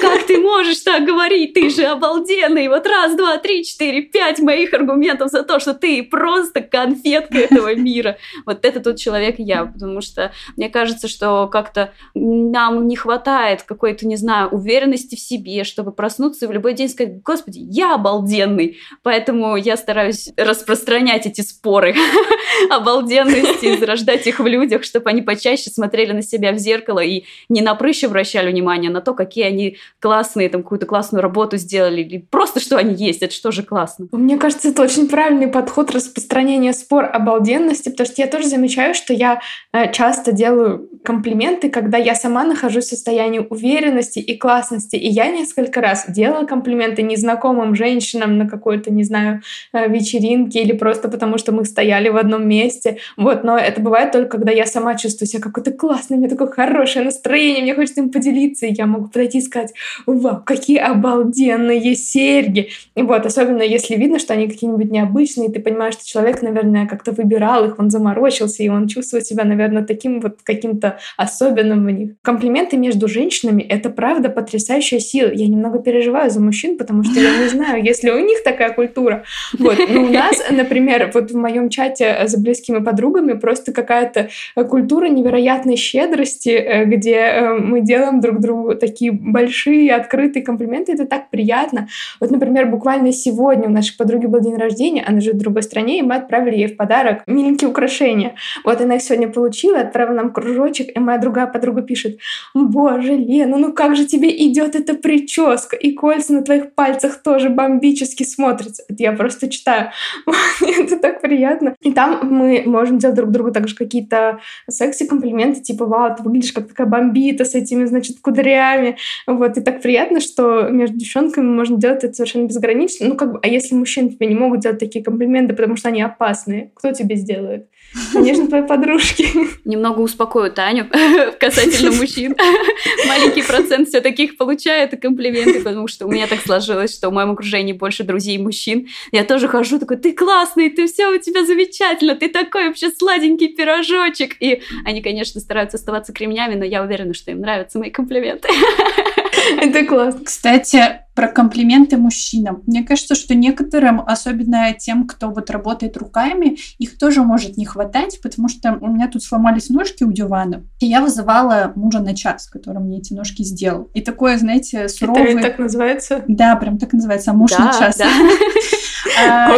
как 0.00 0.26
ты 0.26 0.38
можешь 0.38 0.78
так 0.80 1.04
говорить, 1.04 1.52
ты 1.52 1.68
же 1.68 1.84
обалденный, 1.84 2.68
вот 2.68 2.86
раз, 2.86 3.14
два, 3.14 3.36
три, 3.36 3.64
четыре, 3.64 4.00
пять 4.00 4.38
моих 4.38 4.72
аргументов 4.72 5.30
за 5.30 5.42
то, 5.42 5.60
что 5.60 5.74
ты 5.74 6.02
просто 6.02 6.62
конфетка 6.62 7.36
этого 7.36 7.74
мира. 7.74 8.16
Вот 8.46 8.64
это 8.64 8.80
тот 8.80 8.96
человек 8.96 9.34
я, 9.38 9.66
потому 9.66 10.00
что 10.00 10.32
мне 10.56 10.70
кажется, 10.70 11.06
что 11.06 11.46
как-то 11.46 11.92
нам 12.14 12.88
не 12.88 12.96
хватает 12.96 13.62
какой-то, 13.62 14.06
не 14.06 14.16
знаю, 14.16 14.48
уверенности 14.48 15.16
в 15.16 15.20
себе, 15.20 15.64
чтобы 15.64 15.92
проснуться 15.92 16.46
и 16.46 16.48
в 16.48 16.52
любой 16.52 16.72
день 16.72 16.88
сказать, 16.88 17.22
господи, 17.22 17.58
я 17.58 17.94
обалденный. 17.94 18.78
Поэтому 19.02 19.56
я 19.56 19.76
стараюсь 19.76 20.30
распространять 20.38 21.26
эти 21.26 21.42
споры 21.42 21.94
обалденности 22.70 23.65
и 23.66 23.76
зарождать 23.76 24.26
их 24.26 24.40
в 24.40 24.46
людях, 24.46 24.84
чтобы 24.84 25.10
они 25.10 25.22
почаще 25.22 25.70
смотрели 25.70 26.12
на 26.12 26.22
себя 26.22 26.52
в 26.52 26.58
зеркало 26.58 27.00
и 27.00 27.24
не 27.48 27.62
на 27.62 27.74
прыщи 27.74 28.06
обращали 28.06 28.50
внимание, 28.50 28.90
а 28.90 28.92
на 28.92 29.00
то, 29.00 29.14
какие 29.14 29.44
они 29.44 29.76
классные, 30.00 30.48
там, 30.48 30.62
какую-то 30.62 30.86
классную 30.86 31.22
работу 31.22 31.56
сделали, 31.56 32.02
или 32.02 32.18
просто, 32.18 32.60
что 32.60 32.76
они 32.76 32.94
есть, 32.94 33.22
это 33.22 33.34
что 33.34 33.50
же 33.50 33.62
классно. 33.62 34.08
Мне 34.12 34.36
кажется, 34.38 34.68
это 34.68 34.82
очень 34.82 35.08
правильный 35.08 35.48
подход 35.48 35.90
распространения 35.90 36.72
спор 36.72 37.08
обалденности, 37.12 37.88
потому 37.88 38.06
что 38.06 38.22
я 38.22 38.28
тоже 38.28 38.46
замечаю, 38.48 38.94
что 38.94 39.12
я 39.12 39.40
э, 39.72 39.92
часто 39.92 40.32
делаю 40.32 40.88
комплименты, 41.04 41.70
когда 41.70 41.98
я 41.98 42.14
сама 42.14 42.44
нахожусь 42.44 42.86
в 42.86 42.88
состоянии 42.88 43.38
уверенности 43.38 44.18
и 44.18 44.36
классности, 44.36 44.96
и 44.96 45.08
я 45.08 45.28
несколько 45.28 45.80
раз 45.80 46.04
делала 46.08 46.44
комплименты 46.46 47.02
незнакомым 47.02 47.74
женщинам 47.74 48.38
на 48.38 48.48
какой-то, 48.48 48.92
не 48.92 49.04
знаю, 49.04 49.42
э, 49.72 49.88
вечеринке 49.88 50.62
или 50.62 50.72
просто 50.72 51.08
потому, 51.08 51.38
что 51.38 51.52
мы 51.52 51.64
стояли 51.64 52.08
в 52.08 52.16
одном 52.16 52.48
месте, 52.48 52.98
вот, 53.16 53.44
но 53.44 53.55
это 53.58 53.80
бывает 53.80 54.12
только, 54.12 54.28
когда 54.28 54.52
я 54.52 54.66
сама 54.66 54.94
чувствую 54.96 55.28
себя 55.28 55.42
какой-то 55.42 55.72
классный, 55.72 56.16
у 56.16 56.20
меня 56.20 56.28
такое 56.28 56.48
хорошее 56.48 57.04
настроение, 57.04 57.62
мне 57.62 57.74
хочется 57.74 58.00
им 58.00 58.10
поделиться, 58.10 58.66
и 58.66 58.74
я 58.74 58.86
могу 58.86 59.08
подойти 59.08 59.38
и 59.38 59.42
сказать, 59.42 59.72
вау, 60.06 60.42
какие 60.44 60.78
обалденные 60.78 61.94
серьги. 61.94 62.68
И 62.94 63.02
вот, 63.02 63.26
особенно 63.26 63.62
если 63.62 63.96
видно, 63.96 64.18
что 64.18 64.34
они 64.34 64.48
какие-нибудь 64.48 64.90
необычные, 64.90 65.50
ты 65.50 65.60
понимаешь, 65.60 65.94
что 65.94 66.06
человек, 66.06 66.42
наверное, 66.42 66.86
как-то 66.86 67.12
выбирал 67.12 67.64
их, 67.64 67.78
он 67.78 67.90
заморочился, 67.90 68.62
и 68.62 68.68
он 68.68 68.88
чувствует 68.88 69.26
себя, 69.26 69.44
наверное, 69.44 69.84
таким 69.84 70.20
вот 70.20 70.38
каким-то 70.42 70.98
особенным 71.16 71.84
в 71.84 71.90
них. 71.90 72.10
Комплименты 72.22 72.76
между 72.76 73.08
женщинами— 73.08 73.62
это 73.68 73.90
правда 73.90 74.28
потрясающая 74.28 75.00
сила. 75.00 75.30
Я 75.32 75.46
немного 75.46 75.78
переживаю 75.78 76.30
за 76.30 76.40
мужчин, 76.40 76.78
потому 76.78 77.02
что 77.04 77.20
я 77.20 77.38
не 77.38 77.48
знаю, 77.48 77.82
если 77.82 78.10
у 78.10 78.18
них 78.18 78.42
такая 78.42 78.72
культура. 78.72 79.24
Вот. 79.58 79.78
Но 79.88 80.02
у 80.02 80.08
нас, 80.08 80.42
например, 80.50 81.10
вот 81.14 81.30
в 81.30 81.36
моем 81.36 81.68
чате 81.68 82.22
за 82.26 82.38
близкими 82.38 82.78
подругами 82.78 83.34
просто 83.46 83.70
какая-то 83.70 84.28
э, 84.56 84.64
культура 84.64 85.06
невероятной 85.06 85.76
щедрости, 85.76 86.48
э, 86.48 86.84
где 86.84 87.14
э, 87.14 87.54
мы 87.54 87.80
делаем 87.80 88.20
друг 88.20 88.40
другу 88.40 88.74
такие 88.74 89.12
большие 89.12 89.94
открытые 89.94 90.42
комплименты. 90.42 90.94
Это 90.94 91.06
так 91.06 91.30
приятно. 91.30 91.86
Вот, 92.18 92.32
например, 92.32 92.66
буквально 92.66 93.12
сегодня 93.12 93.68
у 93.68 93.70
нашей 93.70 93.96
подруги 93.96 94.26
был 94.26 94.40
день 94.40 94.56
рождения, 94.56 95.04
она 95.06 95.20
живет 95.20 95.36
в 95.36 95.38
другой 95.44 95.62
стране, 95.62 96.00
и 96.00 96.02
мы 96.02 96.16
отправили 96.16 96.56
ей 96.56 96.66
в 96.66 96.76
подарок 96.76 97.22
миленькие 97.28 97.70
украшения. 97.70 98.34
Вот 98.64 98.80
она 98.80 98.96
их 98.96 99.02
сегодня 99.02 99.28
получила, 99.28 99.78
отправила 99.78 100.16
нам 100.16 100.32
кружочек, 100.32 100.96
и 100.96 100.98
моя 100.98 101.18
другая 101.18 101.46
подруга 101.46 101.82
пишет, 101.82 102.18
боже, 102.52 103.14
Лена, 103.14 103.58
ну 103.58 103.72
как 103.72 103.94
же 103.94 104.06
тебе 104.06 104.28
идет 104.48 104.74
эта 104.74 104.94
прическа, 104.94 105.76
и 105.76 105.92
кольца 105.92 106.32
на 106.32 106.42
твоих 106.42 106.74
пальцах 106.74 107.22
тоже 107.22 107.48
бомбически 107.48 108.24
смотрятся. 108.24 108.82
Это 108.88 109.04
я 109.04 109.12
просто 109.12 109.48
читаю. 109.48 109.92
Это 110.60 110.96
так 110.96 111.20
приятно. 111.20 111.76
И 111.82 111.92
там 111.92 112.18
мы 112.22 112.64
можем 112.66 112.98
делать 112.98 113.16
друг 113.16 113.30
другу 113.36 113.52
также 113.52 113.74
какие-то 113.74 114.40
секси-комплименты, 114.68 115.62
типа, 115.62 115.86
вау, 115.86 116.14
ты 116.16 116.22
выглядишь 116.22 116.52
как 116.52 116.68
такая 116.68 116.86
бомбита 116.86 117.44
с 117.44 117.54
этими, 117.54 117.84
значит, 117.84 118.20
кудрями. 118.20 118.96
Вот, 119.26 119.56
и 119.56 119.60
так 119.60 119.82
приятно, 119.82 120.20
что 120.20 120.68
между 120.68 120.96
девчонками 120.96 121.46
можно 121.46 121.78
делать 121.78 122.04
это 122.04 122.14
совершенно 122.14 122.46
безгранично. 122.46 123.08
Ну, 123.08 123.16
как 123.16 123.32
бы, 123.32 123.40
а 123.42 123.48
если 123.48 123.74
мужчины 123.74 124.10
тебе 124.10 124.26
не 124.26 124.34
могут 124.34 124.60
делать 124.60 124.78
такие 124.78 125.04
комплименты, 125.04 125.54
потому 125.54 125.76
что 125.76 125.88
они 125.88 126.02
опасные, 126.02 126.70
кто 126.74 126.92
тебе 126.92 127.16
сделает? 127.16 127.68
Конечно, 128.12 128.46
твои 128.46 128.62
подружки. 128.62 129.26
Немного 129.64 130.00
успокою 130.00 130.50
Таню 130.50 130.86
касательно 131.40 131.92
мужчин. 131.92 132.34
Маленький 133.08 133.42
процент 133.42 133.88
все 133.88 134.00
таких 134.00 134.36
получает 134.36 135.00
комплименты, 135.00 135.60
потому 135.60 135.88
что 135.88 136.06
у 136.06 136.10
меня 136.10 136.26
так 136.26 136.40
сложилось, 136.40 136.94
что 136.94 137.08
в 137.08 137.12
моем 137.12 137.30
окружении 137.30 137.72
больше 137.72 138.04
друзей 138.04 138.38
мужчин. 138.38 138.88
Я 139.12 139.24
тоже 139.24 139.48
хожу 139.48 139.78
такой, 139.78 139.96
ты 139.96 140.12
классный, 140.12 140.70
ты 140.70 140.86
все 140.86 141.08
у 141.08 141.18
тебя 141.18 141.44
замечательно, 141.44 142.14
ты 142.14 142.28
такой 142.28 142.68
вообще 142.68 142.90
сладенький 142.90 143.48
пирожочек. 143.48 144.36
И 144.40 144.62
они, 144.84 145.02
конечно, 145.02 145.40
стараются 145.40 145.76
оставаться 145.76 146.12
кремнями, 146.12 146.54
но 146.54 146.64
я 146.64 146.82
уверена, 146.82 147.14
что 147.14 147.30
им 147.30 147.40
нравятся 147.40 147.78
мои 147.78 147.90
комплименты. 147.90 148.48
Это 149.60 149.84
классно. 149.84 150.24
Кстати, 150.24 151.00
про 151.14 151.28
комплименты 151.28 151.96
мужчинам. 151.96 152.62
Мне 152.66 152.82
кажется, 152.82 153.14
что 153.14 153.34
некоторым, 153.34 154.02
особенно 154.06 154.72
тем, 154.74 155.06
кто 155.06 155.30
вот 155.30 155.50
работает 155.50 155.96
руками, 155.96 156.58
их 156.78 156.98
тоже 156.98 157.22
может 157.22 157.56
не 157.56 157.64
хватать, 157.64 158.20
потому 158.22 158.48
что 158.48 158.76
у 158.80 158.86
меня 158.88 159.08
тут 159.08 159.22
сломались 159.22 159.70
ножки 159.70 160.04
у 160.04 160.12
дивана, 160.12 160.66
и 160.78 160.86
я 160.86 161.00
вызывала 161.00 161.72
мужа 161.74 162.00
на 162.00 162.14
час, 162.14 162.46
который 162.48 162.82
мне 162.82 162.98
эти 162.98 163.14
ножки 163.14 163.42
сделал. 163.42 163.90
И 163.94 164.02
такое, 164.02 164.36
знаете, 164.36 164.88
суровый... 164.88 165.32
Это 165.32 165.42
так 165.42 165.58
называется? 165.58 166.22
Да, 166.28 166.54
прям 166.56 166.78
так 166.78 166.92
называется, 166.92 167.30
а 167.30 167.34
муж 167.34 167.52
да, 167.52 167.64
на 167.64 167.72
час. 167.72 167.96
Да. 167.96 168.08
А, 169.18 169.56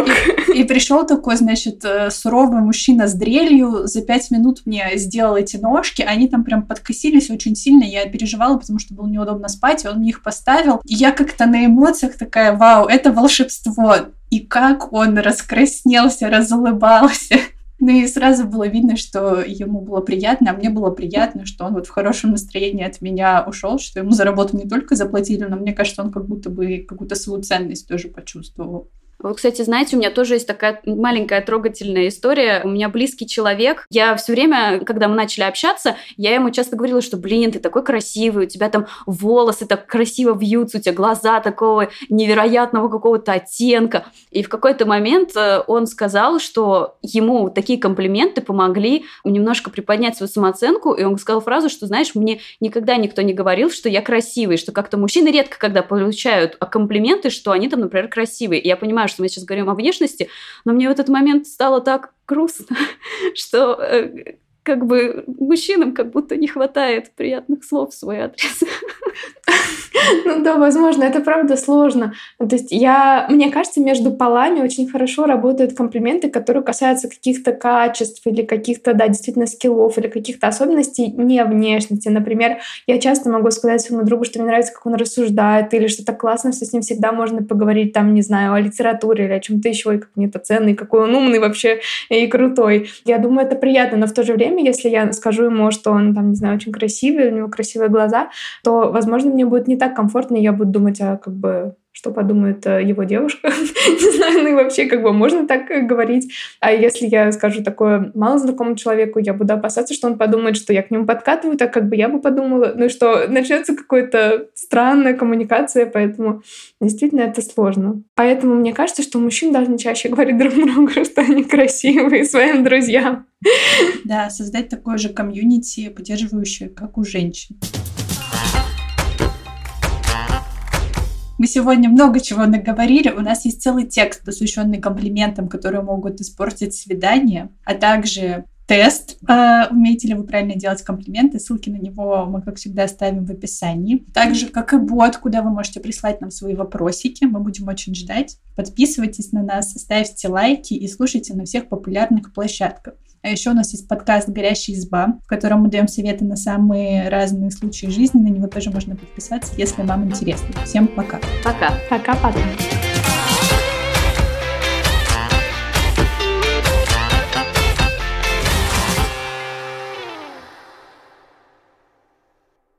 и, 0.53 0.63
пришел 0.63 1.05
такой, 1.05 1.35
значит, 1.35 1.83
э, 1.83 2.09
суровый 2.11 2.61
мужчина 2.61 3.07
с 3.07 3.13
дрелью, 3.13 3.87
за 3.87 4.01
пять 4.01 4.31
минут 4.31 4.61
мне 4.65 4.91
сделал 4.95 5.35
эти 5.35 5.57
ножки, 5.57 6.01
они 6.01 6.27
там 6.27 6.43
прям 6.43 6.65
подкосились 6.65 7.29
очень 7.29 7.55
сильно, 7.55 7.83
я 7.83 8.05
переживала, 8.05 8.57
потому 8.57 8.79
что 8.79 8.93
было 8.93 9.07
неудобно 9.07 9.47
спать, 9.47 9.83
и 9.83 9.87
он 9.87 9.97
мне 9.97 10.09
их 10.09 10.23
поставил. 10.23 10.81
И 10.85 10.95
я 10.95 11.11
как-то 11.11 11.45
на 11.45 11.65
эмоциях 11.65 12.17
такая, 12.17 12.55
вау, 12.55 12.87
это 12.87 13.11
волшебство. 13.11 13.95
И 14.29 14.39
как 14.39 14.93
он 14.93 15.17
раскраснелся, 15.17 16.29
разулыбался. 16.29 17.35
Ну 17.81 17.91
и 17.91 18.05
сразу 18.07 18.45
было 18.45 18.67
видно, 18.67 18.97
что 18.97 19.39
ему 19.39 19.79
было 19.79 20.01
приятно, 20.01 20.51
а 20.51 20.53
мне 20.53 20.69
было 20.69 20.89
приятно, 20.89 21.45
что 21.45 21.63
он 21.63 21.75
вот 21.75 21.87
в 21.87 21.91
хорошем 21.91 22.31
настроении 22.31 22.83
от 22.83 22.99
меня 22.99 23.45
ушел, 23.47 23.79
что 23.79 23.99
ему 23.99 24.11
за 24.11 24.25
работу 24.25 24.57
не 24.57 24.67
только 24.67 24.95
заплатили, 24.95 25.45
но 25.45 25.55
мне 25.55 25.71
кажется, 25.71 26.03
он 26.03 26.11
как 26.11 26.27
будто 26.27 26.49
бы 26.49 26.85
какую-то 26.85 27.15
свою 27.15 27.41
ценность 27.41 27.87
тоже 27.87 28.09
почувствовал. 28.09 28.89
Вот, 29.21 29.35
кстати, 29.35 29.61
знаете, 29.63 29.95
у 29.95 29.99
меня 29.99 30.11
тоже 30.11 30.35
есть 30.35 30.47
такая 30.47 30.81
маленькая 30.85 31.41
трогательная 31.41 32.07
история. 32.07 32.61
У 32.63 32.69
меня 32.69 32.87
близкий 32.87 33.27
человек. 33.27 33.85
Я 33.89 34.15
все 34.15 34.31
время, 34.31 34.79
когда 34.85 35.09
мы 35.09 35.15
начали 35.15 35.43
общаться, 35.43 35.97
я 36.15 36.33
ему 36.33 36.51
часто 36.51 36.77
говорила, 36.77 37.01
что, 37.01 37.17
блин, 37.17 37.51
ты 37.51 37.59
такой 37.59 37.83
красивый, 37.83 38.45
у 38.45 38.49
тебя 38.49 38.69
там 38.69 38.87
волосы 39.05 39.65
так 39.65 39.87
красиво 39.87 40.37
вьются, 40.37 40.77
у 40.77 40.81
тебя 40.81 40.93
глаза 40.93 41.41
такого 41.41 41.89
невероятного 42.07 42.87
какого-то 42.87 43.33
оттенка. 43.33 44.05
И 44.31 44.41
в 44.41 44.47
какой-то 44.47 44.85
момент 44.85 45.35
э, 45.35 45.63
он 45.67 45.85
сказал, 45.87 46.39
что 46.39 46.95
ему 47.01 47.49
такие 47.49 47.77
комплименты 47.77 48.41
помогли 48.41 49.03
немножко 49.25 49.69
приподнять 49.69 50.15
свою 50.15 50.29
самооценку, 50.29 50.93
и 50.93 51.03
он 51.03 51.17
сказал 51.17 51.41
фразу, 51.41 51.67
что, 51.67 51.87
знаешь, 51.87 52.15
мне 52.15 52.39
никогда 52.61 52.95
никто 52.95 53.21
не 53.21 53.33
говорил, 53.33 53.69
что 53.69 53.89
я 53.89 54.01
красивый, 54.01 54.55
что 54.55 54.71
как-то 54.71 54.97
мужчины 54.97 55.27
редко 55.27 55.57
когда 55.59 55.83
получают 55.83 56.55
комплименты, 56.55 57.29
что 57.29 57.51
они 57.51 57.67
там, 57.67 57.81
например, 57.81 58.07
красивые. 58.07 58.61
И 58.61 58.67
я 58.67 58.77
понимаю, 58.77 59.08
что 59.09 59.21
мы 59.21 59.27
сейчас 59.27 59.43
говорим 59.43 59.69
о 59.69 59.75
внешности, 59.75 60.29
но 60.65 60.73
мне 60.73 60.87
в 60.87 60.91
этот 60.91 61.09
момент 61.09 61.47
стало 61.47 61.81
так 61.81 62.13
грустно, 62.27 62.77
что 63.35 63.73
э, 63.73 64.35
как 64.63 64.85
бы 64.85 65.23
мужчинам 65.27 65.93
как 65.93 66.11
будто 66.11 66.35
не 66.35 66.47
хватает 66.47 67.15
приятных 67.15 67.63
слов 67.63 67.91
в 67.91 67.97
свой 67.97 68.19
адрес. 68.19 68.63
Ну 70.25 70.43
да, 70.43 70.57
возможно, 70.57 71.03
это 71.03 71.21
правда 71.21 71.57
сложно. 71.57 72.13
То 72.37 72.55
есть 72.55 72.71
я, 72.71 73.25
мне 73.29 73.51
кажется, 73.51 73.81
между 73.81 74.11
полами 74.11 74.61
очень 74.61 74.87
хорошо 74.87 75.25
работают 75.25 75.75
комплименты, 75.75 76.29
которые 76.29 76.63
касаются 76.63 77.09
каких-то 77.09 77.51
качеств 77.51 78.25
или 78.25 78.43
каких-то, 78.43 78.93
да, 78.93 79.07
действительно 79.07 79.47
скиллов 79.47 79.97
или 79.97 80.07
каких-то 80.07 80.47
особенностей 80.47 81.07
не 81.07 81.43
внешности. 81.43 82.09
Например, 82.09 82.59
я 82.87 82.99
часто 82.99 83.29
могу 83.29 83.51
сказать 83.51 83.81
своему 83.81 84.05
другу, 84.05 84.25
что 84.25 84.39
мне 84.39 84.47
нравится, 84.47 84.73
как 84.73 84.85
он 84.85 84.95
рассуждает, 84.95 85.73
или 85.73 85.87
что-то 85.87 86.13
классно, 86.13 86.51
что 86.51 86.65
с 86.65 86.73
ним 86.73 86.81
всегда 86.81 87.11
можно 87.11 87.43
поговорить, 87.43 87.93
там, 87.93 88.13
не 88.13 88.21
знаю, 88.21 88.53
о 88.53 88.59
литературе 88.59 89.25
или 89.25 89.33
о 89.33 89.39
чем-то 89.39 89.69
еще, 89.69 89.95
и 89.95 89.97
как 89.97 90.09
мне 90.15 90.27
это 90.27 90.39
ценный, 90.39 90.75
какой 90.75 91.01
он 91.01 91.15
умный 91.15 91.39
вообще 91.39 91.79
и 92.09 92.27
крутой. 92.27 92.89
Я 93.05 93.17
думаю, 93.17 93.47
это 93.47 93.55
приятно, 93.55 93.97
но 93.97 94.07
в 94.07 94.13
то 94.13 94.23
же 94.23 94.33
время, 94.33 94.63
если 94.63 94.89
я 94.89 95.11
скажу 95.13 95.45
ему, 95.45 95.71
что 95.71 95.91
он, 95.91 96.13
там, 96.13 96.29
не 96.29 96.35
знаю, 96.35 96.55
очень 96.55 96.71
красивый, 96.71 97.31
у 97.31 97.35
него 97.35 97.47
красивые 97.47 97.89
глаза, 97.89 98.29
то, 98.63 98.91
возможно, 98.91 99.31
мне 99.31 99.45
будет 99.45 99.67
не 99.67 99.77
так 99.77 99.88
комфортно, 99.89 100.37
и 100.37 100.41
я 100.41 100.53
буду 100.53 100.71
думать, 100.71 100.99
а 101.01 101.17
как 101.17 101.35
бы 101.35 101.75
что 101.91 102.11
подумает 102.11 102.65
э, 102.65 102.83
его 102.83 103.03
девушка. 103.03 103.49
не 103.87 104.17
знаю, 104.17 104.43
ну 104.43 104.49
и 104.49 104.53
вообще, 104.53 104.85
как 104.85 105.01
бы 105.01 105.11
можно 105.11 105.47
так 105.47 105.69
э, 105.69 105.81
говорить. 105.81 106.31
А 106.59 106.71
если 106.71 107.07
я 107.07 107.31
скажу 107.31 107.63
такое 107.63 108.11
малознакомому 108.13 108.75
человеку, 108.75 109.19
я 109.19 109.33
буду 109.33 109.53
опасаться, 109.53 109.93
что 109.93 110.07
он 110.07 110.17
подумает, 110.17 110.55
что 110.55 110.71
я 110.71 110.83
к 110.83 110.91
нему 110.91 111.05
подкатываю, 111.05 111.57
так 111.57 111.73
как 111.73 111.89
бы 111.89 111.95
я 111.95 112.07
бы 112.07 112.21
подумала, 112.21 112.73
ну 112.75 112.85
и 112.85 112.89
что 112.89 113.27
начнется 113.27 113.75
какая-то 113.75 114.47
странная 114.53 115.13
коммуникация, 115.13 115.87
поэтому 115.87 116.41
действительно 116.79 117.21
это 117.21 117.41
сложно. 117.41 118.03
Поэтому 118.15 118.55
мне 118.55 118.73
кажется, 118.73 119.01
что 119.01 119.19
мужчины 119.19 119.51
должны 119.51 119.77
чаще 119.77 120.09
говорить 120.09 120.37
друг 120.37 120.53
другу, 120.53 120.89
что 121.03 121.21
они 121.21 121.43
красивые 121.43 122.23
своим 122.23 122.63
друзьям. 122.63 123.25
Да, 124.05 124.29
создать 124.29 124.69
такое 124.69 124.97
же 124.97 125.09
комьюнити, 125.09 125.89
поддерживающее, 125.89 126.69
как 126.69 126.97
у 126.97 127.03
женщин. 127.03 127.57
Мы 131.39 131.47
сегодня 131.47 131.87
много 131.87 132.19
чего 132.19 132.45
наговорили. 132.45 133.09
У 133.11 133.21
нас 133.21 133.45
есть 133.45 133.61
целый 133.61 133.85
текст, 133.85 134.25
посвященный 134.25 134.79
комплиментам, 134.79 135.47
которые 135.47 135.81
могут 135.81 136.19
испортить 136.19 136.75
свидание, 136.75 137.47
а 137.63 137.75
также 137.75 138.43
тест, 138.67 139.17
э, 139.25 139.67
умеете 139.71 140.09
ли 140.09 140.15
вы 140.15 140.25
правильно 140.25 140.55
делать 140.55 140.83
комплименты. 140.83 141.39
Ссылки 141.39 141.69
на 141.69 141.77
него 141.77 142.25
мы, 142.25 142.41
как 142.41 142.57
всегда, 142.57 142.83
оставим 142.83 143.25
в 143.25 143.31
описании. 143.31 144.03
Также, 144.13 144.47
как 144.47 144.73
и 144.73 144.77
бот, 144.77 145.15
куда 145.15 145.41
вы 145.41 145.49
можете 145.49 145.79
прислать 145.79 146.19
нам 146.19 146.29
свои 146.29 146.55
вопросики. 146.55 147.23
Мы 147.23 147.39
будем 147.39 147.69
очень 147.69 147.95
ждать. 147.95 148.37
Подписывайтесь 148.57 149.31
на 149.31 149.41
нас, 149.41 149.71
ставьте 149.71 150.27
лайки 150.27 150.73
и 150.73 150.89
слушайте 150.89 151.33
на 151.35 151.45
всех 151.45 151.69
популярных 151.69 152.33
площадках. 152.33 152.95
А 153.21 153.29
еще 153.29 153.51
у 153.51 153.53
нас 153.53 153.71
есть 153.73 153.87
подкаст 153.87 154.29
«Горящая 154.29 154.75
изба», 154.75 155.19
в 155.23 155.27
котором 155.27 155.61
мы 155.61 155.69
даем 155.69 155.87
советы 155.87 156.23
на 156.23 156.35
самые 156.35 157.09
разные 157.09 157.51
случаи 157.51 157.87
жизни. 157.87 158.21
На 158.21 158.29
него 158.29 158.47
тоже 158.47 158.71
можно 158.71 158.95
подписаться, 158.95 159.53
если 159.57 159.81
вам 159.83 160.05
интересно. 160.05 160.49
Всем 160.65 160.87
пока. 160.87 161.19
Пока. 161.43 161.73
Пока-пока. 161.89 162.39